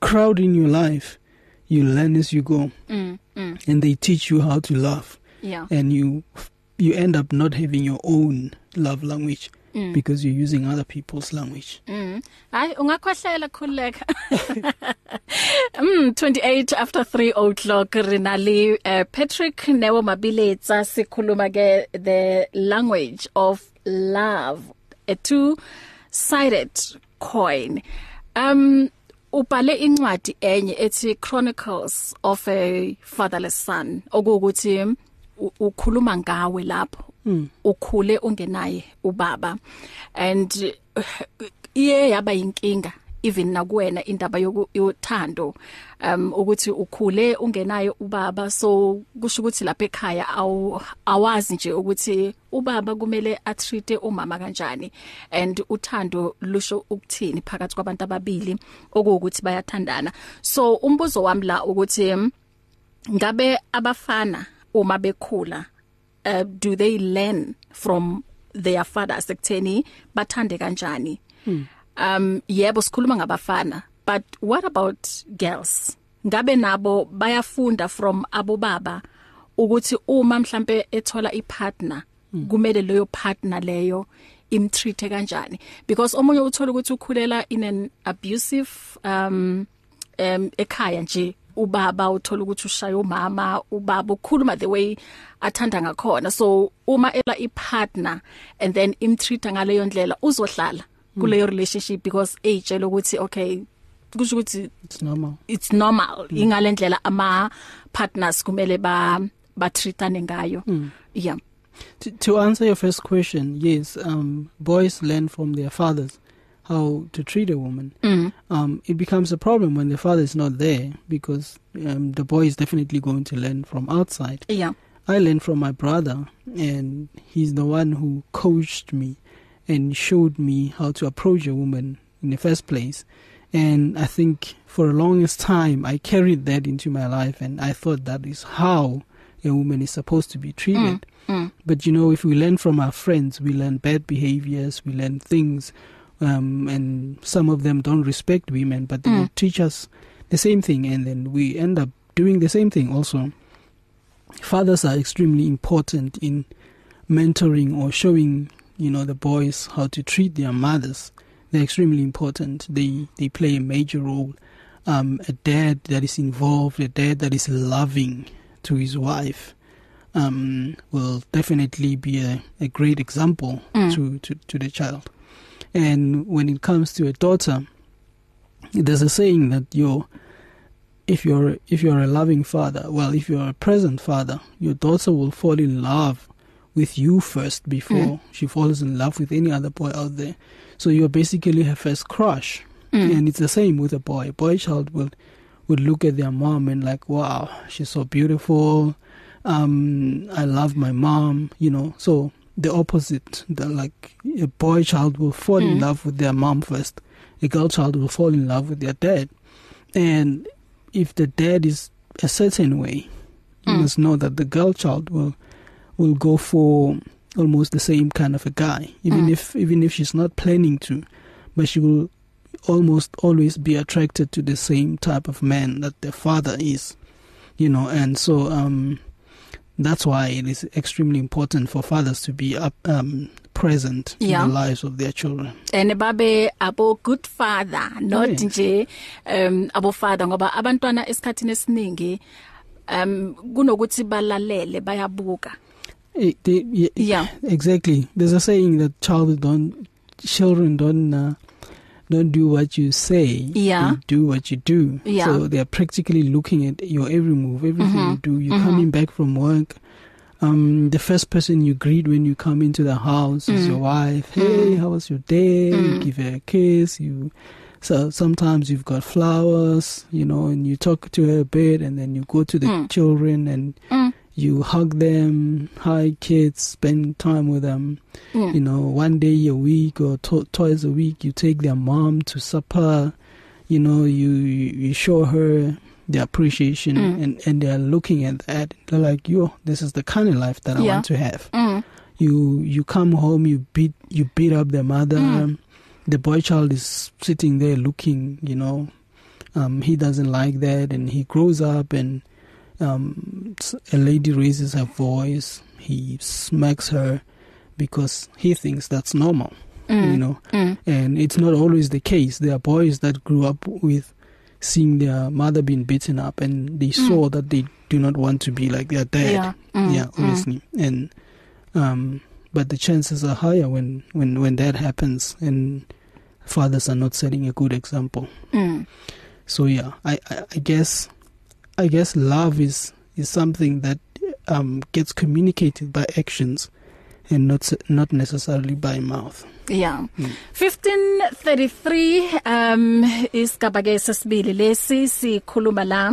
crowd 0.00 0.40
in 0.40 0.54
your 0.54 0.68
life 0.68 1.18
you 1.68 1.84
learn 1.84 2.16
as 2.16 2.32
you 2.32 2.42
go. 2.42 2.70
Mm, 2.88 3.18
mm. 3.36 3.68
and 3.68 3.82
they 3.82 3.94
teach 3.94 4.28
you 4.28 4.40
how 4.40 4.60
to 4.60 4.74
love. 4.74 5.18
Yeah. 5.40 5.66
And 5.70 5.92
you 5.92 6.22
you 6.78 6.94
end 6.94 7.16
up 7.16 7.32
not 7.32 7.54
having 7.54 7.84
your 7.84 8.00
own 8.04 8.52
love 8.76 9.02
language 9.02 9.50
mm. 9.74 9.92
because 9.92 10.24
you're 10.24 10.34
using 10.34 10.66
other 10.66 10.84
people's 10.84 11.32
language. 11.32 11.80
Mm. 11.86 12.22
Hayi 12.52 12.74
ungakhwehlela 12.74 13.48
khuleka 13.48 14.04
mm 15.74 16.14
28 16.14 16.72
after 16.72 17.04
3 17.04 17.32
o'clock 17.36 17.90
rinali 17.90 18.78
uh, 18.84 19.04
Patrick 19.12 19.56
Newo 19.56 20.02
Mabiletsa 20.02 20.84
sikhuluma 20.84 21.48
ke 21.50 21.88
the 21.92 22.48
language 22.54 23.28
of 23.36 23.62
love 23.84 24.72
a 25.08 25.14
two 25.16 25.56
sided 26.10 26.70
coin. 27.18 27.82
Um 28.36 28.90
ubhale 29.32 29.74
incwadi 29.74 30.36
enye 30.40 30.74
ethi 30.78 31.14
Chronicles 31.20 32.14
of 32.22 32.46
a 32.48 32.96
Fatherless 33.00 33.54
Son 33.54 34.02
okuwukuthi 34.12 34.96
ukhuluma 35.60 36.16
ngawe 36.16 36.62
lapho 36.64 37.04
mm. 37.24 37.48
ukhule 37.64 38.18
ungenaye 38.18 38.84
ubaba. 39.04 39.56
And 40.14 40.74
iye 41.74 42.10
yaba 42.10 42.32
inkinga 42.32 42.92
even 43.22 43.52
nakuwena 43.52 44.04
indaba 44.04 44.38
yokuthando 44.38 45.54
um 46.00 46.32
ukuthi 46.32 46.70
ukhule 46.70 47.36
ungenayo 47.36 47.96
ubaba. 48.00 48.50
So 48.50 49.00
kusho 49.20 49.42
ukuthi 49.42 49.64
lapha 49.64 49.84
ekhaya 49.84 50.26
awazi 51.06 51.54
nje 51.54 51.72
ukuthi 51.72 52.34
ubaba 52.52 52.94
kumele 52.94 53.40
atreate 53.44 53.96
umama 53.96 54.38
kanjani. 54.38 54.90
And 55.30 55.62
uthando 55.68 56.36
lusho 56.40 56.84
ukuthini 56.90 57.42
phakathi 57.42 57.74
kwabantu 57.74 58.04
ababili 58.04 58.56
okuwukuthi 58.92 59.42
bayathandana. 59.42 60.12
So 60.42 60.74
umbuzo 60.74 61.22
wami 61.22 61.46
la 61.46 61.64
ukuthi 61.64 62.16
ngabe 63.10 63.58
abafana 63.72 64.46
uma 64.74 64.98
bekhula 64.98 65.66
uh, 66.26 66.44
do 66.44 66.76
they 66.76 66.98
learn 66.98 67.54
from 67.72 68.24
their 68.52 68.84
fathers 68.84 69.30
ekutheni 69.30 69.84
bathande 70.14 70.58
kanjani 70.58 71.20
hmm. 71.44 71.66
um 71.96 72.40
yebo 72.48 72.82
sikhuluma 72.82 73.16
ngabafana 73.16 73.82
but 74.06 74.22
what 74.40 74.64
about 74.64 75.08
girls 75.38 75.96
ngabe 76.26 76.56
nabo 76.56 77.04
bayafunda 77.04 77.88
from 77.88 78.24
abobaba 78.30 79.02
ukuthi 79.58 79.96
uma 80.08 80.40
mhlambe 80.40 80.86
ethola 80.90 81.32
ipartner 81.32 82.02
hmm. 82.32 82.46
kumele 82.46 82.82
leyo 82.82 83.06
partner 83.06 83.60
leyo 83.60 84.06
imtreat 84.50 85.08
kanjani 85.08 85.58
because 85.86 86.16
omunye 86.16 86.40
uthola 86.40 86.72
ukuthi 86.72 86.92
ukhulela 86.92 87.46
in 87.48 87.64
an 87.64 87.90
abusive 88.04 88.70
um 89.04 89.66
um 90.18 90.50
ekhaya 90.56 91.02
nje 91.02 91.34
ubaba 91.56 92.10
uthola 92.10 92.42
ukuthi 92.42 92.66
ushaya 92.66 92.98
umama 92.98 93.62
ubaba 93.70 94.14
ukhuluma 94.14 94.58
the 94.58 94.66
way 94.66 94.96
athanda 95.40 95.82
ngakhona. 95.82 96.30
So 96.32 96.72
uma 96.86 97.10
ela 97.14 97.36
ipartner 97.38 98.20
and 98.60 98.74
then 98.74 98.94
imtreat 99.00 99.42
ngaleyo 99.42 99.86
ndlela 99.86 100.16
uzohlala 100.22 100.84
kuleyo 101.18 101.46
relationship 101.46 102.02
because 102.02 102.36
ejele 102.42 102.84
ukuthi 102.84 103.18
okay 103.18 103.62
kusho 104.18 104.36
ukuthi 104.36 104.70
it's 104.84 105.02
normal. 105.02 105.38
it's 105.48 105.72
normal. 105.72 106.26
Mm. 106.30 106.38
ingalendlela 106.38 106.98
ama 107.04 107.50
partners 107.92 108.42
kumele 108.44 108.78
ba 108.78 109.20
ba 109.56 109.70
treatane 109.70 110.22
ngayo. 110.22 110.62
Mm. 110.66 110.90
yeah. 111.14 111.36
To, 112.00 112.10
to 112.10 112.38
answer 112.38 112.66
your 112.66 112.76
first 112.76 113.02
question 113.02 113.56
yes 113.60 113.96
um 113.96 114.50
boys 114.60 115.02
learn 115.02 115.28
from 115.28 115.54
their 115.54 115.70
fathers. 115.70 116.18
How 116.64 117.04
to 117.12 117.24
treat 117.24 117.50
a 117.50 117.58
woman 117.58 117.92
mm. 118.02 118.32
um 118.50 118.82
it 118.86 118.96
becomes 118.96 119.32
a 119.32 119.38
problem 119.38 119.74
when 119.74 119.88
the 119.88 119.98
father 119.98 120.22
is 120.22 120.36
not 120.36 120.58
there 120.58 120.92
because 121.08 121.58
um 121.86 122.12
the 122.12 122.24
boy 122.24 122.46
is 122.46 122.56
definitely 122.56 123.00
going 123.00 123.24
to 123.24 123.36
learn 123.36 123.64
from 123.64 123.88
outside 123.88 124.44
yeah 124.48 124.72
I 125.08 125.18
learned 125.18 125.42
from 125.42 125.58
my 125.58 125.72
brother 125.72 126.26
and 126.46 127.08
he's 127.26 127.54
the 127.54 127.64
one 127.64 127.92
who 127.92 128.22
coached 128.32 128.92
me 128.92 129.16
and 129.66 129.96
showed 129.96 130.38
me 130.38 130.68
how 130.68 130.92
to 130.92 131.06
approach 131.06 131.46
a 131.46 131.54
woman 131.54 131.98
in 132.22 132.30
the 132.30 132.36
first 132.36 132.66
place 132.66 133.04
and 133.52 133.98
I 133.98 134.06
think 134.06 134.54
for 134.66 134.86
the 134.86 134.92
longest 134.92 135.40
time 135.40 135.84
I 135.84 135.98
carried 135.98 136.46
that 136.46 136.66
into 136.66 136.88
my 136.88 137.06
life 137.06 137.40
and 137.40 137.60
I 137.60 137.72
thought 137.72 138.04
that 138.04 138.24
is 138.26 138.44
how 138.44 139.02
a 139.44 139.50
woman 139.50 139.82
is 139.82 139.90
supposed 139.90 140.30
to 140.32 140.38
be 140.38 140.52
treated 140.52 141.04
mm. 141.26 141.34
Mm. 141.34 141.52
but 141.66 141.84
you 141.84 141.92
know 141.92 142.12
if 142.12 142.24
we 142.24 142.34
learn 142.34 142.56
from 142.56 142.78
our 142.78 142.92
friends 142.92 143.40
we 143.40 143.52
learn 143.52 143.78
bad 143.78 144.06
behaviors 144.06 144.84
we 144.84 144.92
learn 144.92 145.18
things 145.18 145.72
um 146.22 146.68
and 146.68 147.18
some 147.24 147.48
of 147.50 147.62
them 147.62 147.82
don't 147.82 148.02
respect 148.02 148.50
women 148.50 148.86
but 148.86 149.02
they 149.02 149.10
mm. 149.10 149.20
will 149.20 149.30
teach 149.34 149.60
us 149.60 149.88
the 150.30 150.38
same 150.38 150.62
thing 150.62 150.86
and 150.86 151.06
then 151.06 151.30
we 151.30 151.58
end 151.58 151.78
up 151.78 151.90
doing 152.14 152.40
the 152.40 152.48
same 152.48 152.70
thing 152.70 152.92
also. 152.94 153.32
Fathers 154.40 154.84
are 154.84 154.94
extremely 154.94 155.46
important 155.46 156.16
in 156.18 156.44
mentoring 157.08 157.76
or 157.76 157.92
showing 157.92 158.50
you 158.78 158.90
know 158.90 159.04
the 159.04 159.14
boys 159.14 159.68
how 159.72 159.86
to 159.88 160.02
treat 160.02 160.34
their 160.34 160.52
mothers. 160.52 161.12
They're 161.50 161.62
extremely 161.62 162.02
important. 162.02 162.66
They 162.70 163.08
they 163.18 163.28
play 163.28 163.56
a 163.56 163.60
major 163.60 164.00
role. 164.00 164.32
Um 164.86 165.20
a 165.28 165.32
dad 165.32 165.84
that 165.84 166.02
is 166.02 166.18
involved 166.18 166.80
a 166.80 166.88
dad 166.88 167.18
that 167.18 167.34
is 167.34 167.48
loving 167.48 168.26
to 168.62 168.76
his 168.76 168.96
wife 168.96 169.54
um 170.14 170.76
will 170.92 171.22
definitely 171.32 171.96
be 171.96 172.20
a 172.20 172.42
a 172.60 172.68
great 172.68 172.98
example 172.98 173.60
mm. 173.74 173.94
to 173.94 174.18
to 174.20 174.34
to 174.48 174.58
the 174.58 174.70
child. 174.70 175.10
And 175.74 176.26
when 176.26 176.48
it 176.48 176.62
comes 176.62 176.92
to 176.92 177.06
a 177.06 177.12
daughter 177.14 177.66
there's 178.72 179.02
a 179.02 179.08
saying 179.08 179.50
that 179.50 179.66
you're 179.72 180.06
if 181.06 181.24
you're 181.24 181.56
if 181.68 181.82
you're 181.82 182.00
a 182.00 182.06
loving 182.06 182.44
father 182.44 182.84
well 182.88 183.14
if 183.14 183.28
you're 183.28 183.48
a 183.48 183.54
present 183.54 184.00
father 184.00 184.40
your 184.60 184.74
daughter 184.74 185.12
will 185.12 185.30
fall 185.30 185.58
in 185.58 185.82
love 185.82 186.28
with 186.74 186.98
you 186.98 187.20
first 187.20 187.68
before 187.68 187.96
mm. 187.96 188.20
she 188.30 188.46
falls 188.46 188.80
in 188.80 188.96
love 188.96 189.18
with 189.20 189.32
any 189.32 189.50
other 189.52 189.70
boy 189.70 189.90
out 189.94 190.16
there. 190.16 190.36
So 190.78 190.90
you're 190.90 191.08
basically 191.08 191.62
her 191.64 191.76
first 191.76 192.08
crush. 192.08 192.62
Mm. 192.92 193.16
and 193.16 193.28
it's 193.28 193.38
the 193.38 193.48
same 193.48 193.78
with 193.78 193.94
a 193.94 193.98
boy. 193.98 194.28
A 194.28 194.32
boy 194.34 194.58
child 194.58 194.90
will 194.90 195.08
would 195.66 195.80
look 195.80 196.04
at 196.04 196.18
their 196.18 196.30
mom 196.30 196.68
and 196.68 196.84
like 196.84 197.08
wow 197.08 197.48
she's 197.68 197.88
so 197.88 198.04
beautiful. 198.04 198.94
Um 199.44 200.28
i 200.32 200.44
love 200.44 200.76
my 200.76 200.92
mom 200.92 201.50
you 201.58 201.70
know. 201.70 201.94
So 201.98 202.32
the 202.62 202.72
opposite 202.72 203.44
the 203.48 203.68
like 203.68 204.16
a 204.40 204.46
boy 204.46 204.82
child 204.82 205.18
will 205.18 205.32
fall 205.32 205.60
mm. 205.60 205.72
in 205.72 205.80
love 205.80 206.04
with 206.04 206.18
their 206.18 206.32
mom 206.32 206.60
first 206.60 207.00
a 207.40 207.48
girl 207.48 207.68
child 207.68 207.96
will 207.96 208.08
fall 208.08 208.32
in 208.32 208.46
love 208.46 208.68
with 208.68 208.80
their 208.80 208.92
dad 208.94 209.28
and 209.94 210.46
if 210.92 211.14
the 211.14 211.26
dad 211.26 211.66
is 211.66 211.90
a 212.22 212.28
certain 212.28 212.78
way 212.78 213.08
you 213.66 213.72
mm. 213.72 213.80
must 213.80 213.98
know 213.98 214.16
that 214.16 214.36
the 214.36 214.44
girl 214.44 214.72
child 214.72 215.10
will 215.10 215.34
will 215.96 216.14
go 216.14 216.36
for 216.36 216.98
almost 217.36 217.72
the 217.72 217.80
same 217.80 218.10
kind 218.10 218.34
of 218.34 218.46
a 218.46 218.50
guy 218.50 218.88
even 219.02 219.26
mm. 219.26 219.32
if 219.32 219.56
even 219.56 219.82
if 219.82 219.92
she's 219.92 220.14
not 220.14 220.34
planning 220.36 220.78
to 220.78 221.02
but 221.56 221.68
she 221.68 221.80
will 221.80 222.08
almost 222.68 223.14
always 223.22 223.56
be 223.56 223.74
attracted 223.74 224.30
to 224.30 224.42
the 224.42 224.56
same 224.56 224.96
type 224.98 225.26
of 225.26 225.42
man 225.42 225.80
that 225.80 226.00
the 226.02 226.12
father 226.12 226.56
is 226.60 226.96
you 227.56 227.68
know 227.68 227.88
and 227.88 228.18
so 228.18 228.48
um 228.50 228.98
that's 229.84 230.06
why 230.06 230.28
it 230.28 230.46
is 230.46 230.64
extremely 230.76 231.18
important 231.18 231.68
for 231.70 231.82
fathers 231.82 232.20
to 232.22 232.32
be 232.32 232.56
up 232.56 232.74
um 232.88 233.28
present 233.54 234.16
yeah. 234.20 234.42
in 234.42 234.48
the 234.48 234.54
lives 234.54 234.84
of 234.84 234.96
their 234.96 235.12
children 235.12 235.52
and 235.72 235.98
babe 235.98 236.48
abo 236.60 236.98
good 237.02 237.26
father 237.26 237.90
not 238.00 238.28
yeah. 238.28 238.40
nje 238.46 238.88
um 239.26 239.68
abo 239.74 239.92
father 239.92 240.26
ngoba 240.28 240.52
abantwana 240.52 241.08
esikhatini 241.08 241.52
esiningi 241.52 242.20
um 242.88 243.34
kunokuthi 243.54 244.04
balalele 244.04 244.80
bayabuka 244.80 245.52
Eh, 246.14 246.34
Yeah. 246.96 247.26
exactly 247.42 248.06
there's 248.16 248.34
a 248.34 248.40
saying 248.40 248.76
that 248.78 248.92
child 249.00 249.40
don't 249.40 249.88
children 250.18 250.76
don't 250.76 251.14
uh, 251.14 251.32
don't 252.14 252.30
do 252.30 252.44
what 252.54 252.76
you 252.78 252.92
say 252.92 253.24
Yeah. 253.70 253.84
they 253.92 253.96
do 254.06 254.20
what 254.30 254.50
you 254.50 254.58
do 254.74 255.00
Yeah. 255.04 255.24
so 255.26 255.48
they're 255.48 255.64
practically 255.78 256.22
looking 256.36 256.60
at 256.70 256.76
your 256.96 257.06
every 257.18 257.34
move 257.44 257.64
everything 257.64 258.00
Mhm. 258.02 258.10
you 258.12 258.18
do 258.28 258.34
you're 258.44 258.58
Mhm. 258.58 258.64
coming 258.68 258.90
back 258.90 259.10
from 259.10 259.34
work 259.34 259.70
um 260.40 260.90
the 260.90 260.98
first 260.98 261.30
person 261.30 261.60
you 261.68 261.74
greet 261.74 262.06
when 262.08 262.24
you 262.26 262.34
come 262.34 262.60
into 262.62 262.82
the 262.82 262.96
house 262.96 263.48
is 263.48 263.62
Mm. 263.64 263.68
your 263.70 263.78
wife 263.78 264.28
hey 264.34 264.74
Mm. 264.74 264.78
how 264.80 264.88
was 264.90 265.08
your 265.10 265.20
day 265.38 265.70
you 265.70 265.92
Mm. 265.98 266.00
give 266.04 266.16
her 266.16 266.34
a 266.36 266.40
kiss 266.40 266.98
you 267.00 267.30
so 267.80 268.10
sometimes 268.10 268.70
you've 268.70 268.84
got 268.84 269.02
flowers 269.04 270.04
you 270.12 270.24
know 270.24 270.46
and 270.46 270.66
you 270.66 270.76
talk 270.76 271.10
to 271.12 271.20
her 271.26 271.40
a 271.40 271.44
bit 271.44 271.80
and 271.82 271.98
then 271.98 272.14
you 272.14 272.22
go 272.28 272.44
to 272.44 272.58
the 272.58 272.66
Mm. 272.66 272.88
children 272.90 273.46
and 273.48 273.74
Mm. 273.90 274.12
You 274.34 274.62
hug 274.62 274.98
them 274.98 275.68
hi 275.80 276.16
kids 276.20 276.62
spend 276.62 277.18
time 277.18 277.48
with 277.48 277.62
them 277.62 277.98
Mm. 278.32 278.54
you 278.54 278.60
know 278.60 278.80
one 278.80 279.18
day 279.18 279.46
a 279.46 279.54
week 279.54 280.00
or 280.00 280.16
to- 280.18 280.46
twice 280.52 280.84
a 280.84 280.90
week 280.90 281.22
you 281.24 281.32
take 281.32 281.60
their 281.62 281.76
mom 281.76 282.22
to 282.22 282.40
supper 282.40 283.12
you 283.68 283.78
know 283.78 284.04
you 284.04 284.30
you 284.30 284.94
show 284.94 285.24
her 285.26 285.76
the 286.08 286.18
appreciation 286.22 286.96
Mm. 286.96 287.22
and 287.22 287.42
and 287.46 287.62
they're 287.62 287.78
looking 287.78 288.24
at 288.24 288.38
that 288.40 288.74
they're 288.86 288.98
like 288.98 289.28
yo 289.28 289.52
this 289.64 289.82
is 289.82 289.92
the 289.92 290.02
kind 290.02 290.28
of 290.28 290.36
life 290.36 290.60
that 290.62 290.76
I 290.78 290.82
Yeah. 290.82 290.94
want 290.94 291.04
to 291.06 291.16
have 291.16 291.50
Mm. 291.52 291.84
you 292.18 292.60
you 292.60 292.84
come 292.84 293.12
home 293.12 293.46
you 293.46 293.66
beat 293.74 293.92
you 294.08 294.30
beat 294.34 294.52
up 294.52 294.68
their 294.72 294.84
mother 294.84 295.18
Mm. 295.18 295.58
the 296.08 296.18
boy 296.18 296.40
child 296.40 296.72
is 296.72 297.12
sitting 297.20 297.58
there 297.58 297.76
looking 297.76 298.38
you 298.42 298.56
know 298.56 298.88
um 299.54 299.82
he 299.82 299.94
doesn't 299.96 300.30
like 300.32 300.60
that 300.60 300.92
and 300.92 301.10
he 301.10 301.24
grows 301.24 301.60
up 301.60 301.92
and 301.92 302.22
um 302.80 303.54
a 303.92 303.96
lady 303.96 304.32
raises 304.32 304.72
her 304.74 304.84
voice 304.84 305.62
he 305.78 306.16
smacks 306.20 306.88
her 306.88 307.20
because 307.76 308.28
he 308.36 308.54
thinks 308.54 308.88
that's 308.88 309.14
normal 309.14 309.52
Mm. 309.88 310.12
you 310.12 310.16
know 310.16 310.38
Mm. 310.52 310.78
and 310.86 311.18
it's 311.18 311.36
not 311.38 311.54
always 311.54 311.88
the 311.90 312.00
case 312.00 312.38
there 312.38 312.54
are 312.54 312.58
boys 312.58 313.00
that 313.00 313.24
grew 313.24 313.44
up 313.44 313.66
with 313.66 314.14
seeing 314.60 314.98
their 314.98 315.28
mother 315.28 315.60
being 315.60 315.82
beaten 315.84 316.18
up 316.20 316.40
and 316.40 316.78
they 316.80 316.90
Mm. 316.90 317.08
saw 317.08 317.28
that 317.30 317.50
they 317.50 317.64
do 317.88 317.98
not 317.98 318.16
want 318.16 318.40
to 318.42 318.52
be 318.52 318.70
like 318.70 318.88
their 318.88 319.04
dad 319.04 319.32
Yeah. 319.32 319.52
Mm. 319.74 319.94
yeah 319.94 320.04
Mm. 320.04 320.18
obviously 320.18 320.62
and 320.78 321.10
um 321.74 322.20
but 322.54 322.68
the 322.68 322.76
chances 322.78 323.24
are 323.24 323.34
higher 323.34 323.68
when 323.68 324.02
when 324.12 324.40
when 324.40 324.56
that 324.56 324.76
happens 324.76 325.36
and 325.40 325.82
fathers 326.44 326.88
are 326.88 326.94
not 326.94 327.12
setting 327.14 327.48
a 327.48 327.52
good 327.52 327.72
example 327.72 328.28
Mm. 328.52 328.86
so 329.46 329.64
yeah 329.66 329.92
i 330.04 330.18
i, 330.30 330.44
I 330.54 330.58
guess 330.60 331.08
i 331.78 331.88
guess 331.88 332.16
love 332.16 332.60
is 332.60 332.92
is 333.16 333.28
something 333.28 333.80
that 333.80 333.98
um 334.48 334.82
gets 334.92 335.12
communicated 335.12 335.92
by 335.92 336.04
actions 336.16 336.70
and 337.30 337.48
not 337.48 337.72
not 337.88 338.12
necessarily 338.12 338.74
by 338.74 338.98
mouth. 338.98 339.46
Yeah. 339.68 340.06
Mm. 340.18 340.30
1533 340.52 342.40
um 342.44 343.02
isigaba 343.32 343.82
ke 343.82 343.98
sesibili. 343.98 344.52
Lesi 344.52 345.08
sikhuluma 345.08 345.84
la 345.86 346.12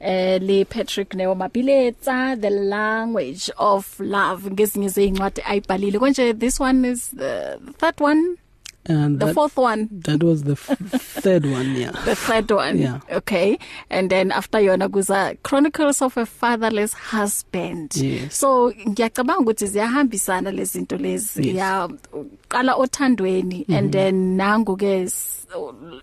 eh 0.00 0.38
le 0.40 0.64
Patrick 0.64 1.14
Neo 1.14 1.34
Mapiletsa 1.34 2.40
the 2.40 2.50
language 2.50 3.50
of 3.58 3.98
love. 4.00 4.50
Ngezinye 4.50 4.88
zeincwadi 4.88 5.42
ayibhalile. 5.44 5.98
Konje 5.98 6.38
this 6.38 6.60
one 6.60 6.84
is 6.84 7.08
the 7.08 7.58
third 7.78 8.00
one? 8.00 8.36
And 8.86 9.20
the 9.20 9.26
that, 9.26 9.34
fourth 9.34 9.56
one. 9.58 9.88
that 9.92 10.22
was 10.22 10.42
the 10.44 10.52
f- 10.52 10.76
third 11.22 11.44
one 11.44 11.76
yeah. 11.76 11.90
The 12.04 12.14
third 12.16 12.50
one. 12.50 12.78
Yeah. 12.78 13.00
okay. 13.12 13.58
And 13.90 14.08
then 14.10 14.32
after 14.32 14.58
yona 14.58 14.88
kuza 14.88 15.36
chronicles 15.42 16.00
of 16.02 16.16
a 16.16 16.24
fatherless 16.26 16.94
husband. 16.94 17.94
Yes. 17.96 18.34
so 18.38 18.72
ngiyacabanga 18.88 19.38
ukuthi 19.40 19.66
ziyahambisana 19.66 20.50
lezi 20.50 20.78
zinto 20.78 20.96
lezi. 20.96 21.46
Yes. 21.46 21.56
ya 21.56 21.88
qala 22.48 22.74
othandweni 22.76 23.66
and 23.68 23.92
then 23.92 24.36
nangu 24.36 24.76
ke 24.76 25.02
s- 25.04 25.46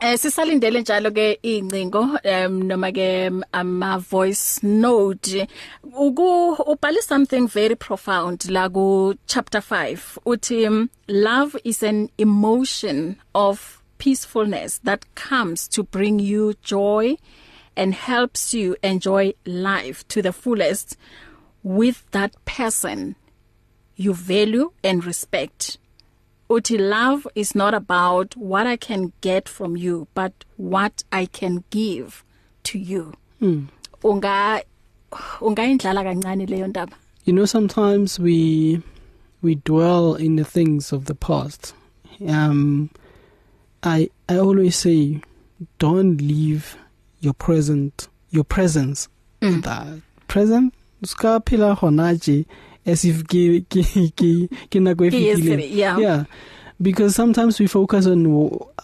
Eh 0.01 0.17
sisalindele 0.19 0.81
njalo 0.81 1.11
ke 1.11 1.39
incingo 1.43 2.01
um 2.25 2.63
noma 2.63 2.93
ke 2.93 3.31
ama 3.53 3.99
voice 3.99 4.63
note. 4.63 5.49
Uku 5.83 6.55
ubhali 6.73 7.03
something 7.03 7.49
very 7.49 7.75
profound 7.75 8.49
la 8.49 8.69
ku 8.69 9.15
chapter 9.27 9.61
5 9.61 10.19
uthi 10.25 10.89
love 11.09 11.57
is 11.65 11.83
an 11.83 12.11
emotion 12.17 13.17
of 13.35 13.83
peacefulness 13.99 14.79
that 14.85 15.05
comes 15.17 15.67
to 15.67 15.83
bring 15.83 16.21
you 16.21 16.55
joy 16.63 17.17
and 17.77 17.93
helps 17.95 18.55
you 18.55 18.77
enjoy 18.85 19.33
life 19.47 20.07
to 20.07 20.23
the 20.23 20.33
fullest. 20.33 20.97
With 21.65 22.09
that 22.13 22.33
person 22.45 23.17
you 23.97 24.15
value 24.15 24.71
and 24.85 25.05
respect 25.05 25.79
uthi 26.49 26.79
love 26.79 27.27
is 27.35 27.55
not 27.55 27.75
about 27.75 28.37
what 28.37 28.67
I 28.67 28.77
can 28.77 29.13
get 29.21 29.49
from 29.49 29.77
you 29.77 30.09
but 30.15 30.33
what 30.57 31.05
I 31.13 31.27
can 31.27 31.65
give 31.71 32.25
to 32.65 32.79
you 32.79 33.13
mm. 33.41 33.67
unga 34.03 34.63
ungayindlala 35.41 36.05
kancane 36.05 36.47
leyo 36.47 36.67
ndaba 36.67 36.97
you 37.27 37.33
know 37.33 37.47
sometimes 37.47 38.19
we 38.19 38.81
we 39.43 39.55
dwell 39.55 40.15
in 40.15 40.37
the 40.37 40.45
things 40.45 40.93
of 40.93 41.05
the 41.05 41.15
past 41.15 41.75
um 42.29 42.89
i 43.83 44.09
i 44.29 44.39
always 44.39 44.77
say 44.77 45.21
don't 45.79 46.21
leave 46.21 46.77
your 47.21 47.35
present 47.35 48.09
your 48.31 48.45
presence 48.45 49.09
mm. 49.41 49.63
that 49.63 49.87
present 50.27 50.75
ska 51.05 51.41
phela 51.41 51.75
hona 51.75 52.15
je 52.15 52.47
as 52.89 53.05
if 53.05 53.25
ke 53.29 53.69
ke 53.69 53.85
ke 54.17 54.49
ke 54.71 54.77
na 54.81 54.95
go 54.95 55.05
efitile 55.05 55.69
yeah 55.71 55.99
yeah 55.99 56.25
because 56.81 57.15
sometimes 57.15 57.59
we 57.61 57.67
focus 57.67 58.07
on 58.07 58.25